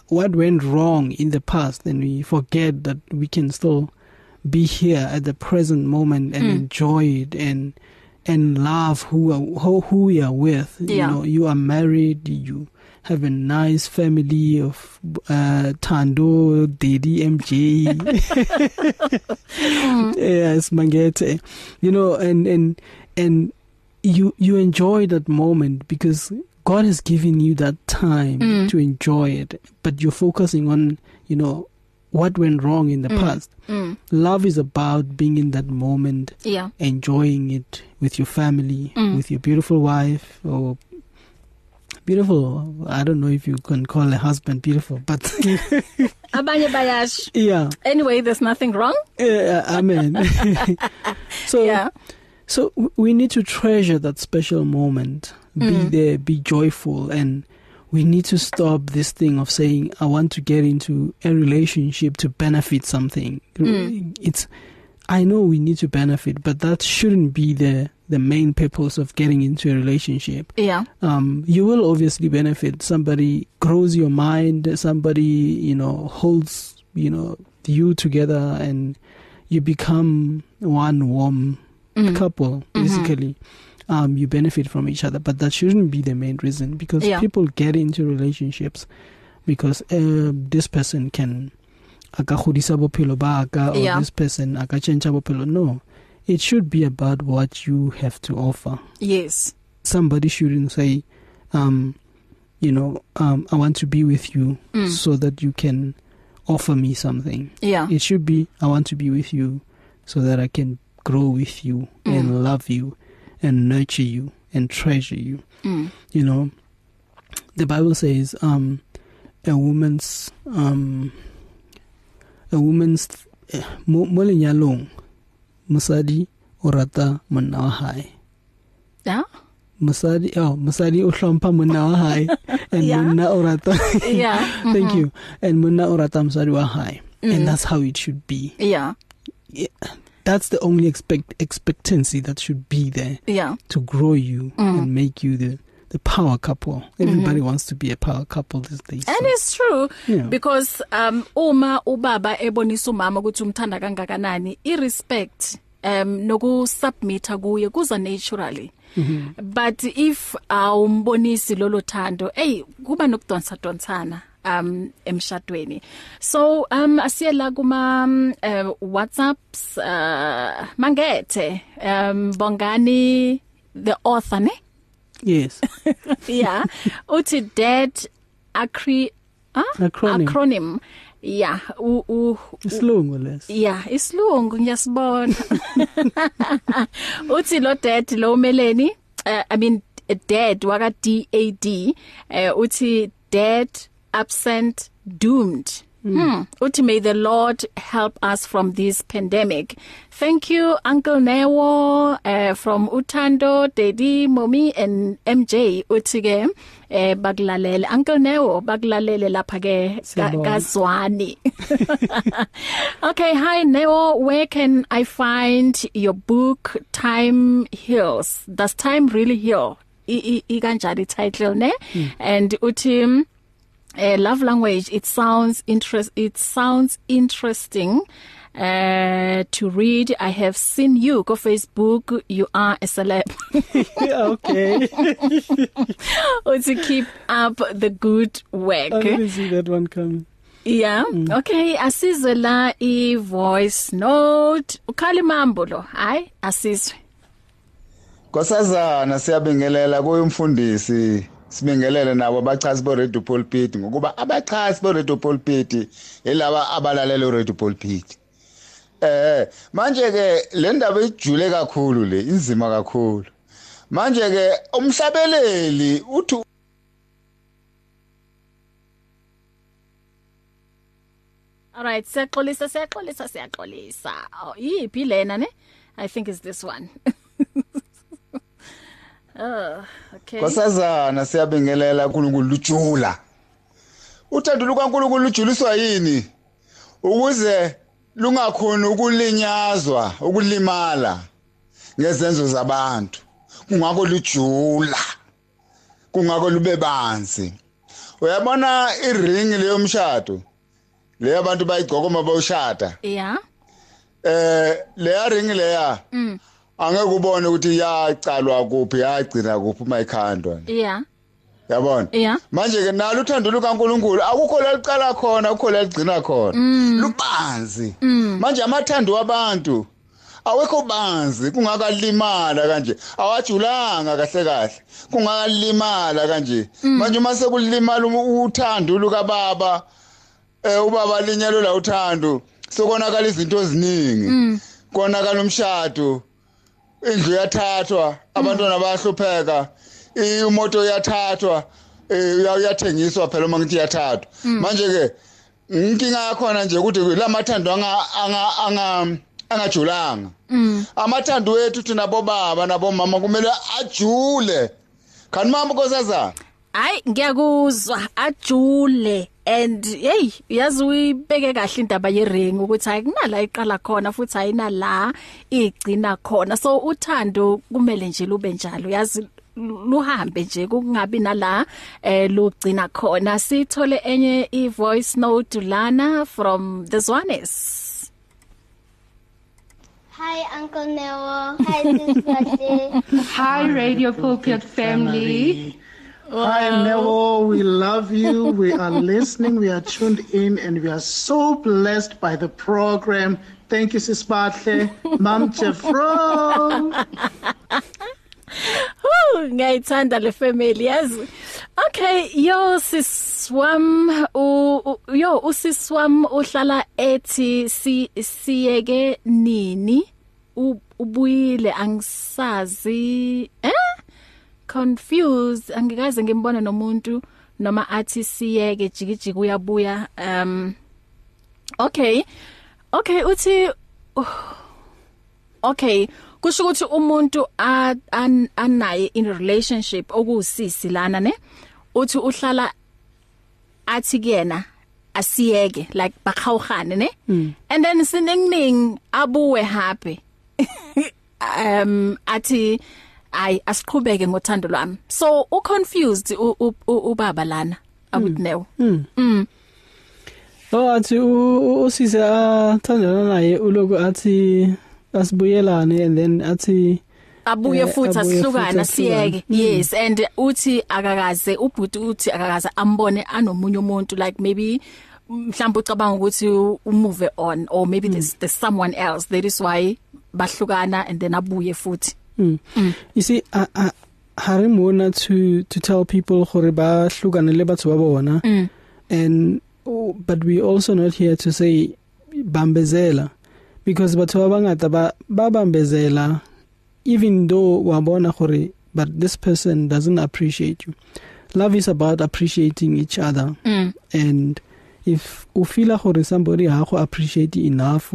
what 0.07 0.35
went 0.35 0.61
wrong 0.63 1.11
in 1.13 1.29
the 1.31 1.41
past 1.41 1.85
and 1.85 2.01
we 2.01 2.21
forget 2.21 2.83
that 2.83 2.97
we 3.11 3.27
can 3.27 3.49
still 3.49 3.89
be 4.49 4.65
here 4.65 5.09
at 5.11 5.23
the 5.23 5.33
present 5.33 5.85
moment 5.85 6.35
and 6.35 6.43
mm. 6.43 6.55
enjoy 6.55 7.03
it 7.03 7.33
and 7.33 7.73
and 8.25 8.63
love 8.63 9.03
who 9.03 9.31
who, 9.57 9.81
who 9.81 10.03
we 10.03 10.21
are 10.21 10.31
with 10.33 10.77
yeah. 10.79 10.95
you 10.95 11.07
know 11.07 11.23
you 11.23 11.47
are 11.47 11.55
married 11.55 12.27
you 12.29 12.67
have 13.03 13.23
a 13.23 13.29
nice 13.29 13.87
family 13.87 14.59
of 14.59 14.99
uh 15.29 15.73
Tando 15.81 16.67
Daddy 16.67 17.19
MJ 17.19 17.85
mm. 19.55 20.15
yes 20.17 20.69
Mangete 20.69 21.39
you 21.81 21.91
know 21.91 22.15
and 22.15 22.45
and 22.45 22.81
and 23.17 23.53
you 24.05 24.33
you 24.37 24.55
enjoy 24.55 25.07
that 25.07 25.27
moment 25.27 25.87
because 25.87 26.31
God 26.63 26.85
has 26.85 27.01
given 27.01 27.39
you 27.39 27.55
that 27.55 27.75
time 27.87 28.39
mm. 28.39 28.69
to 28.69 28.77
enjoy 28.77 29.29
it 29.29 29.61
but 29.83 30.01
you're 30.01 30.11
focusing 30.11 30.69
on 30.69 30.97
you 31.27 31.35
know 31.35 31.67
what 32.11 32.37
went 32.37 32.63
wrong 32.63 32.89
in 32.89 33.01
the 33.01 33.09
mm. 33.09 33.19
past 33.19 33.51
mm. 33.67 33.97
love 34.11 34.45
is 34.45 34.57
about 34.57 35.17
being 35.17 35.37
in 35.37 35.51
that 35.51 35.65
moment 35.67 36.33
yeah 36.43 36.69
enjoying 36.79 37.51
it 37.51 37.81
with 38.05 38.19
your 38.19 38.27
family, 38.27 38.93
mm. 38.95 39.15
with 39.17 39.31
your 39.31 39.39
beautiful 39.39 39.79
wife 39.79 40.39
or 40.45 40.77
beautiful. 42.05 42.85
I 42.87 43.03
don't 43.03 43.19
know 43.19 43.33
if 43.33 43.47
you 43.47 43.55
can 43.55 43.85
call 43.87 44.13
a 44.13 44.17
husband 44.17 44.61
beautiful, 44.61 45.01
but 45.05 45.19
abanye 46.37 46.67
bayasho. 46.67 47.31
Yeah. 47.33 47.69
Anyway, 47.83 48.21
there's 48.21 48.41
nothing 48.41 48.73
wrong. 48.73 48.95
Uh, 49.19 49.63
amen. 49.69 50.23
so 51.47 51.63
yeah. 51.63 51.89
So 52.47 52.71
we 52.95 53.13
need 53.13 53.31
to 53.31 53.43
treasure 53.43 53.99
that 53.99 54.19
special 54.19 54.65
moment. 54.65 55.33
Be 55.57 55.65
mm. 55.65 55.91
there, 55.91 56.17
be 56.17 56.39
joyful 56.39 57.09
and 57.11 57.45
we 57.91 58.03
need 58.03 58.25
to 58.25 58.37
stop 58.37 58.87
this 58.87 59.13
thing 59.13 59.39
of 59.39 59.49
saying 59.49 59.93
I 60.01 60.05
want 60.05 60.33
to 60.33 60.41
get 60.41 60.65
into 60.65 61.13
a 61.23 61.33
relationship 61.33 62.17
to 62.17 62.29
benefit 62.29 62.85
something. 62.85 63.39
Mm. 63.55 64.17
It's 64.21 64.47
I 65.07 65.23
know 65.23 65.41
we 65.41 65.59
need 65.59 65.77
to 65.77 65.87
benefit, 65.87 66.43
but 66.43 66.59
that 66.59 66.81
shouldn't 66.81 67.33
be 67.33 67.53
the 67.53 67.89
the 68.09 68.19
main 68.19 68.53
purpose 68.53 68.97
of 68.97 69.15
getting 69.15 69.41
into 69.41 69.71
a 69.71 69.75
relationship. 69.75 70.51
Yeah. 70.57 70.83
Um, 71.01 71.43
you 71.47 71.65
will 71.65 71.89
obviously 71.89 72.27
benefit. 72.27 72.83
Somebody 72.83 73.47
grows 73.61 73.95
your 73.95 74.09
mind. 74.09 74.77
Somebody 74.77 75.23
you 75.23 75.75
know 75.75 76.07
holds 76.07 76.83
you 76.95 77.09
know 77.09 77.37
you 77.65 77.93
together, 77.93 78.57
and 78.59 78.97
you 79.49 79.61
become 79.61 80.43
one 80.59 81.09
warm 81.09 81.59
mm. 81.95 82.15
couple 82.15 82.63
basically. 82.73 83.29
Mm-hmm. 83.33 83.71
Um, 83.87 84.17
you 84.17 84.27
benefit 84.27 84.67
from 84.67 84.89
each 84.89 85.03
other, 85.03 85.19
but 85.19 85.37
that 85.37 85.53
shouldn't 85.53 85.91
be 85.91 86.01
the 86.01 86.15
main 86.15 86.37
reason 86.41 86.75
because 86.75 87.05
yeah. 87.05 87.19
people 87.19 87.45
get 87.45 87.75
into 87.75 88.03
relationships 88.03 88.87
because 89.45 89.83
uh, 89.91 90.31
this 90.33 90.65
person 90.65 91.11
can 91.11 91.51
aka 92.19 92.35
godisa 92.37 92.77
bophelo 92.77 93.17
ba 93.17 93.47
ka 93.51 93.69
or 93.71 93.77
yeah. 93.77 93.99
this 93.99 94.09
person 94.09 94.57
aka 94.57 94.79
change 94.79 95.03
bophelo 95.05 95.45
no 95.45 95.81
it 96.27 96.41
should 96.41 96.69
be 96.69 96.83
about 96.83 97.21
what 97.21 97.67
you 97.67 97.91
have 97.91 98.21
to 98.21 98.35
offer 98.37 98.79
yes 98.99 99.53
somebody 99.83 100.27
shouldn't 100.27 100.71
say 100.71 101.03
um 101.53 101.95
you 102.59 102.71
know 102.71 103.01
um 103.17 103.45
i 103.51 103.55
want 103.55 103.75
to 103.75 103.85
be 103.85 104.03
with 104.03 104.33
you 104.33 104.57
mm. 104.73 104.89
so 104.89 105.15
that 105.15 105.41
you 105.41 105.51
can 105.53 105.93
offer 106.47 106.75
me 106.75 106.93
something 106.93 107.51
yeah 107.61 107.87
it 107.91 108.01
should 108.01 108.25
be 108.25 108.47
i 108.61 108.67
want 108.67 108.87
to 108.87 108.95
be 108.95 109.09
with 109.09 109.33
you 109.33 109.61
so 110.05 110.19
that 110.21 110.39
i 110.39 110.47
can 110.47 110.77
grow 111.05 111.29
with 111.29 111.63
you 111.63 111.87
mm. 112.03 112.11
and 112.11 112.43
love 112.43 112.67
you 112.67 112.97
and 113.41 113.69
nurture 113.69 114.03
you 114.03 114.33
and 114.53 114.69
treasure 114.69 115.15
you 115.15 115.39
mm. 115.63 115.89
you 116.11 116.25
know 116.25 116.49
the 117.55 117.65
bible 117.65 117.95
says 117.95 118.35
um 118.41 118.81
a 119.45 119.55
woman's 119.55 120.31
um 120.49 121.13
a 122.51 122.59
woman's 122.59 123.07
mo 123.85 124.03
lenyalong 124.25 124.89
mosadi 125.69 126.25
o 126.65 126.71
rata 126.73 127.21
monna 127.29 127.61
wa 127.61 127.69
hae 127.69 128.09
ya 129.05 129.21
mosadi 129.81 130.33
oh 130.41 130.57
mosadi 130.57 131.05
o 131.05 131.13
hlompha 131.13 131.53
monna 131.53 131.85
wa 131.85 131.95
hae 131.95 132.25
and 132.73 132.83
yeah. 132.83 133.01
monna 133.01 133.29
o 133.29 133.41
rata 133.45 133.77
yeah 134.09 134.41
thank 134.73 134.89
mm 134.89 134.89
-hmm. 134.89 134.99
you 134.99 135.07
and 135.45 135.61
monna 135.61 135.85
o 135.85 135.93
rata 135.97 136.25
mosadi 136.25 136.51
wa 136.51 136.65
hae 136.65 137.01
mm. 137.21 137.31
and 137.31 137.45
that's 137.45 137.69
how 137.69 137.81
it 137.85 137.97
should 137.97 138.21
be 138.25 138.53
yeah. 138.57 138.97
yeah 139.53 139.69
that's 140.25 140.49
the 140.49 140.59
only 140.59 140.87
expect 140.87 141.33
expectancy 141.39 142.19
that 142.19 142.39
should 142.39 142.67
be 142.67 142.89
there 142.89 143.17
yeah 143.27 143.55
to 143.69 143.79
grow 143.79 144.13
you 144.13 144.51
mm. 144.57 144.79
and 144.79 144.93
make 144.93 145.23
you 145.23 145.37
the 145.37 145.57
the 145.89 145.99
power 145.99 146.37
couple. 146.37 146.83
Everybody 146.99 147.37
mm-hmm. 147.37 147.45
wants 147.45 147.65
to 147.67 147.75
be 147.75 147.89
a 147.91 147.95
power 147.95 148.25
couple 148.25 148.59
these 148.59 148.81
days. 148.81 149.05
And 149.07 149.17
so. 149.17 149.27
it's 149.27 149.53
true 149.53 149.89
yeah. 150.07 150.23
because 150.23 150.81
um 150.91 151.25
uma 151.35 151.81
ubaba 151.85 152.37
ebonisa 152.39 152.91
umama 152.91 153.19
ukuthi 153.19 153.43
umthanda 153.43 153.79
kangakanani 153.79 154.57
irrespect 154.63 155.57
um 155.83 156.19
noku 156.27 156.67
submit 156.67 157.27
kuye 157.29 157.69
kuza 157.69 157.97
naturally. 157.97 158.71
Mm 158.97 159.03
-hmm. 159.03 159.53
But 159.53 159.83
if 159.83 160.35
awumbonisi 160.49 161.55
lolo 161.55 161.81
thando, 161.81 162.31
hey 162.33 162.63
kuba 162.83 163.07
nokudonsa 163.07 163.57
donsana 163.61 164.21
um 164.45 164.91
emshadweni 165.05 165.81
so 166.19 166.65
um 166.71 166.99
asiyela 166.99 167.51
kuma 167.51 168.03
um, 168.03 168.33
uh, 168.43 168.71
WhatsApps 168.95 169.77
uh 169.77 170.67
mangethe 170.77 171.61
um 171.81 172.31
bongani 172.33 173.41
the 173.75 173.95
author 174.03 174.39
ne 174.39 174.51
Yes. 175.23 175.61
yeah. 176.27 176.63
Uthi 177.09 177.49
dad 177.55 177.91
acri 178.53 179.09
ah 179.55 179.63
acronym. 179.79 180.27
acronym. 180.27 180.79
Yeah, 181.21 181.59
u 181.79 182.03
u 182.07 182.37
isilungu 182.63 183.17
les. 183.17 183.49
Yeah, 183.49 183.81
isilungu 183.91 184.59
ngiyasibona. 184.59 185.33
Uthi 187.37 187.59
lo 187.59 187.73
dad 187.73 188.11
lo 188.11 188.33
umeleni 188.33 188.89
uh, 189.25 189.43
I 189.49 189.57
mean 189.57 189.81
dad 190.27 190.63
waka 190.65 190.89
DAD 191.01 191.65
uh, 192.29 192.53
uthi 192.61 193.11
dad 193.31 193.69
absent 194.15 194.89
doomed 195.05 195.83
Hmm. 196.05 196.43
Uthi 196.61 196.83
may 196.83 196.99
the 196.99 197.15
Lord 197.15 197.65
help 197.77 198.19
us 198.21 198.45
from 198.45 198.73
this 198.73 199.01
pandemic. 199.01 199.75
Thank 200.11 200.51
you 200.51 200.77
Uncle 200.85 201.15
Newo 201.15 202.19
uh, 202.23 202.53
from 202.53 202.89
Utando, 202.89 203.73
Daddy, 203.73 204.27
Mommy 204.27 204.71
and 204.75 205.17
MJ 205.25 205.83
uthi 205.87 206.21
ke 206.21 206.53
eh 206.91 207.15
bakulalele 207.15 207.85
Uncle 207.89 208.17
Newo 208.17 208.61
bakulalele 208.61 209.31
lapha 209.33 209.59
ke 209.65 209.99
kaZwani. 210.45 211.37
okay, 213.09 213.33
hi 213.33 213.63
Newo, 213.63 214.19
where 214.19 214.45
can 214.45 214.85
I 214.91 215.03
find 215.05 215.87
your 215.95 216.13
book 216.13 216.77
Time 216.91 217.65
Heals? 217.71 218.45
Does 218.53 218.75
time 218.75 219.07
really 219.07 219.37
heal? 219.37 219.79
I 220.07 220.43
kanjani 220.61 221.07
title 221.07 221.55
ne? 221.55 221.73
Mm. 221.93 222.11
And 222.19 222.51
uthi 222.61 223.25
uh, 223.97 224.15
love 224.17 224.41
language 224.41 224.89
it 224.91 225.05
sounds 225.05 225.63
interest 225.67 226.11
it 226.15 226.37
sounds 226.37 226.97
interesting 227.07 228.01
uh 228.57 229.43
to 229.51 229.69
read. 229.69 230.15
I 230.17 230.29
have 230.29 230.55
seen 230.55 230.95
you 230.95 231.23
go 231.23 231.35
facebook. 231.35 232.21
You 232.29 232.47
are 232.53 232.77
a 232.81 232.85
celeb. 232.85 233.23
Okay. 234.01 234.87
Or 236.45 236.57
to 236.59 236.75
keep 236.75 237.05
up 237.27 237.57
the 237.73 237.89
good 237.89 238.41
work. 238.53 238.93
I 238.93 239.01
didn't 239.01 239.29
see 239.29 239.49
that 239.49 239.67
one 239.67 239.87
coming. 239.87 240.25
Yeah? 240.63 241.03
Mm. 241.11 241.37
okay 241.37 241.75
asizwe 241.77 242.35
la 242.35 242.71
i 242.79 243.15
voice 243.15 243.91
note. 243.91 244.79
Ukhali 244.87 245.21
mambo 245.21 245.65
lo 245.65 245.81
hayi 245.81 246.31
asizwe. 246.41 246.95
Nkosazana 248.29 249.19
siyabingelela 249.19 250.01
kuyumfundisi 250.01 251.27
sibingelele 251.55 252.13
nabo 252.13 252.37
abachazi 252.39 252.83
bo 252.83 252.95
Radio 252.95 253.21
Pulpit 253.21 253.71
ngokuba 253.77 254.17
abachazi 254.17 254.81
bo 254.81 254.91
Radio 254.93 255.15
Pulpit 255.17 255.71
elaba 256.23 256.69
abalalela 256.75 257.31
Radio 257.31 257.53
Pulpit 257.53 258.17
eh 259.01 259.47
manje 259.73 260.11
ke 260.11 260.25
le 260.53 260.73
ndaba 260.73 261.01
ijule 261.01 261.49
kakhulu 261.49 262.05
le 262.05 262.19
inzima 262.21 262.69
kakhulu. 262.69 263.29
Manje 263.91 264.29
ke 264.29 264.45
umhlabeleli 264.77 266.03
uthi 266.17 266.35
Alright 271.77 272.05
siyaxolisa 272.07 272.69
siyaxolisa 272.69 273.27
siyaxolisa 273.27 274.13
oh 274.43 274.53
yipi 274.57 275.05
lena 275.05 275.37
ne? 275.37 275.47
I 275.97 276.07
think 276.07 276.27
is 276.27 276.39
this 276.39 276.63
one. 276.63 276.89
Oh, 279.39 279.83
okay. 280.15 280.39
Nkosazana 280.39 281.25
siyabingelela 281.25 282.07
uNkulunkulu 282.07 282.49
lujula. 282.49 283.17
Uthando 284.31 284.65
lukaNkulunkulu 284.65 285.23
lujuliswa 285.23 285.75
yini? 285.75 286.31
Ukuze 287.03 287.75
lungakhona 288.15 288.89
ukulinyazwa, 288.89 290.13
ukulimala 290.21 291.19
ngezenzo 291.99 292.47
zabantu. 292.47 293.21
Kungako 293.67 294.05
lujula. 294.05 294.97
Kungako 296.11 296.49
lube 296.49 296.77
banzi. 296.77 297.53
Uyabona 298.21 298.89
iring 299.09 299.51
leyo 299.57 299.77
mshado. 299.77 300.41
Le 301.19 301.37
abantu 301.37 301.65
bayigqoka 301.65 302.07
uma 302.07 302.23
bawushada. 302.23 302.97
Yeah. 303.01 303.37
Eh 304.23 304.77
le 304.95 305.29
ring 305.29 305.53
leya. 305.53 305.99
Mm. 306.11 306.39
Angeke 306.77 307.03
ubone 307.03 307.47
ukuthi 307.47 307.77
yacalwa 307.77 308.65
kuphi 308.69 308.99
yagcina 308.99 309.59
kuphi 309.59 309.83
uma 309.83 309.99
ikhandwa 309.99 310.61
yeah 310.67 311.01
yabona? 311.69 312.07
Yeah 312.11 312.37
manje 312.51 312.83
ke 312.83 312.91
nalo 312.91 313.21
uthando 313.21 313.51
lukaNkuluNkulu 313.51 314.21
akukho 314.23 314.61
lalicala 314.61 315.13
khona 315.13 315.49
akukho 315.49 315.71
laligcina 315.71 316.21
khona. 316.21 316.53
Mm. 316.57 317.01
lubanzi. 317.01 317.95
Mm. 318.01 318.37
manje 318.39 318.63
amathando 318.63 319.13
wabantu 319.13 319.85
awekho 320.45 320.81
banzi. 320.81 321.51
Kungakalimala 321.51 322.67
kanje. 322.67 322.95
Awajulanga 323.17 324.17
kahle 324.17 324.43
kahle. 324.43 324.81
Kungakalimala 325.11 326.27
kanje. 326.27 326.69
Mm. 326.83 326.97
manje 326.97 327.17
uma 327.17 327.35
sekulimala 327.35 328.05
uthando 328.07 328.99
lukababa 328.99 329.83
eh 330.63 330.85
ubaba 330.85 331.21
linyalo 331.21 331.61
la 331.61 331.73
uthando 331.73 332.41
sokonakala 332.69 333.27
izinto 333.27 333.61
eziningi. 333.61 334.27
Mm. 334.27 334.59
konakala 334.93 335.41
umshado. 335.41 336.21
Indlu 337.11 337.35
yathathwa 337.35 338.17
abantwana 338.33 338.79
bayahlupheka 338.79 339.67
imoto 340.15 340.85
yathathwa 340.85 341.63
uyathengiswa 342.57 343.27
phela 343.27 343.45
uma 343.45 343.59
ngithi 343.59 343.77
yathathwa. 343.77 344.27
Manje 344.43 344.87
ke 344.87 345.11
inkinga 345.69 346.19
yakhona 346.19 346.65
nje 346.65 346.77
ukuthi 346.77 346.99
lamathando 346.99 347.71
anga 347.71 347.99
anga 348.65 349.17
angajulanga. 349.49 350.29
Amathando 350.95 351.51
wethu 351.51 351.83
thina 351.83 352.07
bobaba 352.07 352.65
nabomama 352.65 353.19
kumele 353.19 353.51
ajule. 353.79 354.69
Kanti 355.31 355.51
mama 355.51 355.73
nkosazana 355.73 356.33
hayi 356.73 357.01
ngiyakuzwa 357.09 358.01
ajule. 358.15 359.29
And 359.45 359.85
hey 359.85 360.31
yazi 360.49 360.83
uyibeke 360.83 361.53
kahle 361.53 361.81
indaba 361.81 362.09
yering 362.09 362.59
ukuthi 362.59 362.89
ayikunala 362.89 363.41
iqala 363.41 363.77
khona 363.77 364.11
futhi 364.11 364.37
ayina 364.37 364.69
la 364.69 365.13
igcina 365.49 366.17
khona 366.17 366.57
so 366.57 366.77
uthando 366.77 367.61
kumele 367.71 368.07
nje 368.09 368.25
lube 368.25 368.53
njalo 368.53 368.89
yazi 368.89 369.27
luhambe 369.89 370.43
nje 370.43 370.67
kungabi 370.67 371.19
nala 371.19 371.65
eh 372.01 372.31
lugcina 372.31 372.87
khona 372.87 373.39
sithole 373.39 373.97
enye 374.03 374.49
i 374.51 374.67
voice 374.67 375.19
note 375.19 375.61
lana 375.61 376.25
from 376.25 376.85
the 376.87 376.97
Zwanes 376.97 377.85
Hi 380.17 380.61
Uncle 380.61 380.85
Nero. 380.85 381.57
Hi 381.59 381.81
Sister. 381.83 383.01
Hi 383.35 383.69
Radio 383.69 384.13
Pulpit 384.13 384.63
family. 384.63 385.77
Hi 386.31 386.83
Nero, 386.83 387.41
we 387.45 387.61
love 387.63 388.11
you. 388.11 388.45
We 388.51 388.73
are 388.73 388.89
listening. 389.13 389.57
We 389.57 389.69
are 389.69 389.81
tuned 389.81 390.21
in 390.33 390.57
and 390.57 390.81
we 390.81 390.89
are 390.89 390.99
so 390.99 391.55
blessed 391.55 392.19
by 392.19 392.35
the 392.35 392.49
program. 392.49 393.37
Thank 393.69 393.93
you 393.93 393.99
Sis 393.99 394.23
Batle, 394.23 394.89
Mom 395.19 395.51
Jeffro. 395.57 396.91
Ngiyayithanda 399.37 400.19
le 400.21 400.31
family 400.31 400.85
yazi. 400.85 401.27
Okay, 401.87 402.29
yo 402.33 402.77
siswam 402.79 404.09
u 404.33 404.97
yo 405.13 405.39
usiswam 405.41 406.25
uhlala 406.25 406.85
ethi 406.97 407.69
si 407.69 408.09
siyeke 408.15 409.17
nini 409.25 410.03
ubuyile 410.57 411.71
angisazi 411.73 413.49
eh 413.63 413.71
confused 414.75 415.71
angikaze 415.77 416.23
ngimbona 416.23 416.61
nomuntu 416.61 417.21
noma 417.59 417.89
athi 417.89 418.23
siyeke 418.23 418.89
jikijiki 418.89 419.39
uyabuya 419.39 420.07
um 420.17 420.73
okay 421.79 422.23
okay 422.91 423.23
uthi 423.23 423.69
uh, 424.15 424.27
okay 425.63 426.07
kusho 426.41 426.63
ukuthi 426.63 426.85
umuntu 426.85 427.47
anaye 428.55 429.05
in 429.13 429.25
relationship 429.25 430.11
okusisi 430.11 430.89
lana 430.89 431.19
ne? 431.19 431.33
Uthi 431.95 432.17
uhlala 432.17 432.71
athi 433.85 434.19
kuyena 434.19 434.63
asiyeke 435.13 435.87
like 435.93 436.15
bakhawugane 436.25 436.95
ne? 436.95 437.09
Mm. 437.29 437.55
and 437.69 437.85
then 437.85 438.05
siningining 438.05 438.99
abuwe 439.13 439.63
happy. 439.63 440.19
Um 441.41 442.17
athi 442.25 442.79
ay 443.35 443.59
asiqhubeke 443.65 444.27
ngothando 444.27 444.67
lwami. 444.67 444.97
So 445.07 445.47
u 445.51 445.61
confused 445.61 446.35
ubaba 446.87 447.45
lana 447.45 447.77
awudinewo 448.11 448.65
mm. 448.79 449.03
mm. 449.17 449.45
Oh 450.71 450.91
athi 450.91 451.19
usise 451.19 452.23
athandana 452.23 453.23
naye 453.23 453.57
uloku 453.57 453.97
athi 453.97 454.73
asibuyelane 455.13 456.03
and 456.05 456.17
then 456.17 456.41
athi 456.41 457.01
abuye 457.45 457.87
futhi 457.87 458.19
asihlukana 458.19 458.85
siyeke 458.85 459.43
yes 459.49 459.93
and 459.93 460.27
uthi 460.37 460.83
akakaze 460.89 461.55
ubhuti 461.55 461.99
uthi 461.99 462.31
akakaze 462.31 462.69
ambone 462.75 463.23
anomunye 463.23 463.77
umuntu 463.77 464.15
like 464.15 464.41
maybe 464.41 464.81
mhlawumbe 465.29 465.79
ucabanga 465.79 466.15
ukuthi 466.15 466.47
umove 466.85 467.29
on 467.37 467.67
or 467.69 467.87
maybe 467.87 468.07
there's, 468.09 468.35
there's 468.35 468.53
someone 468.53 468.93
else. 468.93 469.25
That 469.25 469.45
is 469.45 469.61
why 469.61 469.97
bahlukana 470.35 471.09
and 471.09 471.19
then 471.19 471.31
abuye 471.31 471.73
futhi. 471.73 472.15
Mm. 472.37 472.59
Mm. 472.75 472.95
you 473.13 473.21
see 473.21 473.41
I, 473.53 473.67
I 473.75 473.91
harimona 474.37 475.15
to 475.27 475.63
to 475.63 475.79
tell 475.79 476.05
people 476.05 476.45
gore 476.45 476.71
ba 476.71 477.07
hlukana 477.09 477.55
le 477.55 477.65
batho 477.65 477.89
ba 477.89 477.97
bona 477.97 478.41
mm. 478.43 478.69
and 479.09 479.61
oh, 479.85 480.13
but 480.13 480.43
we 480.43 480.61
also 480.61 480.93
not 480.93 481.13
here 481.13 481.35
to 481.35 481.53
say 481.53 481.95
bambezela 482.33 483.31
because 483.83 484.15
batho 484.15 484.49
ba 484.49 484.55
bangata 484.55 484.91
ba 484.91 485.13
ba 485.29 485.49
bambezela 485.49 486.41
even 487.05 487.47
though 487.47 487.81
wabona 487.83 488.35
gore 488.37 488.71
but 488.93 489.19
this 489.19 489.35
person 489.35 489.87
doesn't 489.87 490.19
appreciate 490.19 490.85
you 490.85 490.93
love 491.53 491.75
is 491.75 491.87
about 491.87 492.19
appreciating 492.19 492.97
each 492.97 493.17
other 493.17 493.55
mm. 493.63 493.93
and 494.11 494.59
if 495.05 495.47
u 495.55 495.63
feel 495.63 495.97
gore 495.97 496.23
somebody 496.23 496.65
ha 496.65 496.83
go 496.83 496.97
appreciate 496.97 497.55
enough 497.55 498.13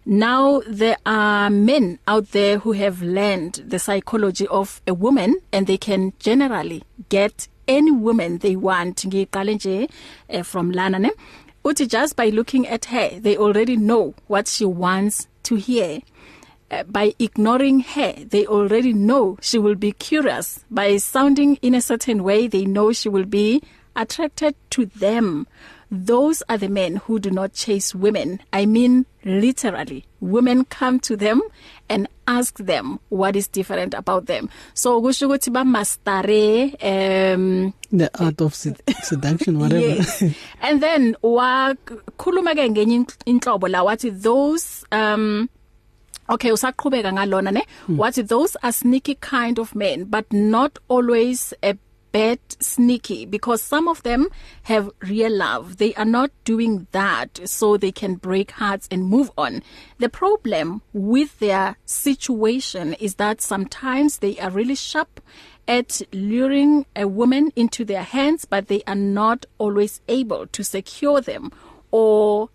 Now 0.06 0.60
there 0.66 0.98
are 1.06 1.48
men 1.48 1.98
out 2.06 2.32
there 2.32 2.58
who 2.58 2.72
have 2.72 3.00
learned 3.00 3.62
the 3.66 3.78
psychology 3.78 4.46
of 4.48 4.82
a 4.86 4.92
woman 4.92 5.36
and 5.50 5.66
they 5.66 5.78
can 5.78 6.12
generally 6.18 6.82
get 7.08 7.48
any 7.66 7.90
woman 7.90 8.38
they 8.38 8.54
want. 8.54 8.98
Ngiqale 8.98 9.54
nje 9.54 9.90
eh, 10.28 10.42
from 10.42 10.70
lana 10.72 10.98
ne? 10.98 11.10
Uthi 11.64 11.88
just 11.88 12.16
by 12.16 12.28
looking 12.28 12.68
at 12.68 12.84
her 12.86 13.18
they 13.18 13.38
already 13.38 13.78
know 13.78 14.14
what 14.26 14.46
she 14.46 14.66
wants 14.66 15.26
to 15.44 15.54
hear. 15.54 16.00
Uh, 16.70 16.82
by 16.82 17.14
ignoring 17.18 17.80
her 17.80 18.12
they 18.28 18.46
already 18.46 18.92
know 18.92 19.38
she 19.40 19.58
will 19.58 19.74
be 19.74 19.92
curious. 19.92 20.66
By 20.70 20.98
sounding 20.98 21.56
in 21.62 21.74
a 21.74 21.80
certain 21.80 22.22
way 22.22 22.46
they 22.46 22.66
know 22.66 22.92
she 22.92 23.08
will 23.08 23.24
be 23.24 23.62
attracted 23.96 24.54
to 24.68 24.84
them. 24.84 25.46
Those 25.94 26.42
are 26.48 26.58
the 26.58 26.68
men 26.68 26.96
who 26.96 27.18
do 27.18 27.30
not 27.30 27.52
chase 27.52 27.94
women 27.94 28.40
i 28.52 28.66
mean 28.66 29.06
literally 29.24 30.04
women 30.20 30.64
come 30.64 30.98
to 30.98 31.16
them 31.16 31.40
and 31.88 32.08
ask 32.26 32.58
them 32.58 32.98
what 33.08 33.36
is 33.36 33.48
different 33.48 33.94
about 33.94 34.26
them 34.26 34.48
so 34.74 35.00
kusho 35.00 35.28
ukuthi 35.28 35.52
ba 35.52 35.64
mastare 35.64 36.74
um 36.82 37.72
the 37.92 38.10
art 38.18 38.40
of 38.40 38.54
sed 38.54 38.76
seduction 39.02 39.58
whatever 39.58 39.80
yes. 39.80 40.22
and 40.62 40.82
then 40.82 41.16
wakhuluma 41.22 42.54
ke 42.54 42.70
ngenye 42.70 42.94
in- 42.94 43.06
inhlobo 43.26 43.68
la 43.68 43.84
wathi 43.84 44.10
those 44.10 44.84
um 44.92 45.48
Okay 46.26 46.52
usaqhubeka 46.52 47.12
ngalona 47.12 47.52
ne 47.52 47.62
hmm. 47.86 47.98
what 47.98 48.14
those 48.14 48.56
are 48.62 48.72
sneaky 48.72 49.14
kind 49.20 49.58
of 49.58 49.74
men 49.74 50.04
but 50.04 50.24
not 50.32 50.78
always 50.88 51.52
a 51.62 51.74
bad 52.14 52.38
sneaky 52.60 53.26
because 53.26 53.60
some 53.60 53.88
of 53.88 54.00
them 54.04 54.28
have 54.62 54.88
real 55.00 55.36
love. 55.36 55.78
They 55.78 55.92
are 55.94 56.04
not 56.04 56.30
doing 56.44 56.86
that 56.92 57.40
so 57.44 57.76
they 57.76 57.90
can 57.90 58.14
break 58.14 58.52
hearts 58.52 58.86
and 58.88 59.02
move 59.04 59.32
on. 59.36 59.64
The 59.98 60.08
problem 60.08 60.82
with 60.92 61.40
their 61.40 61.76
situation 61.86 62.92
is 62.94 63.16
that 63.16 63.40
sometimes 63.40 64.18
they 64.18 64.38
are 64.38 64.50
really 64.50 64.76
sharp 64.76 65.20
at 65.66 66.02
luring 66.12 66.86
a 66.94 67.08
woman 67.08 67.50
into 67.56 67.84
their 67.84 68.04
hands 68.04 68.44
but 68.44 68.68
they 68.68 68.82
are 68.86 68.94
not 68.94 69.46
always 69.58 70.00
able 70.06 70.46
to 70.46 70.62
secure 70.62 71.20
them 71.20 71.50
or 71.90 72.50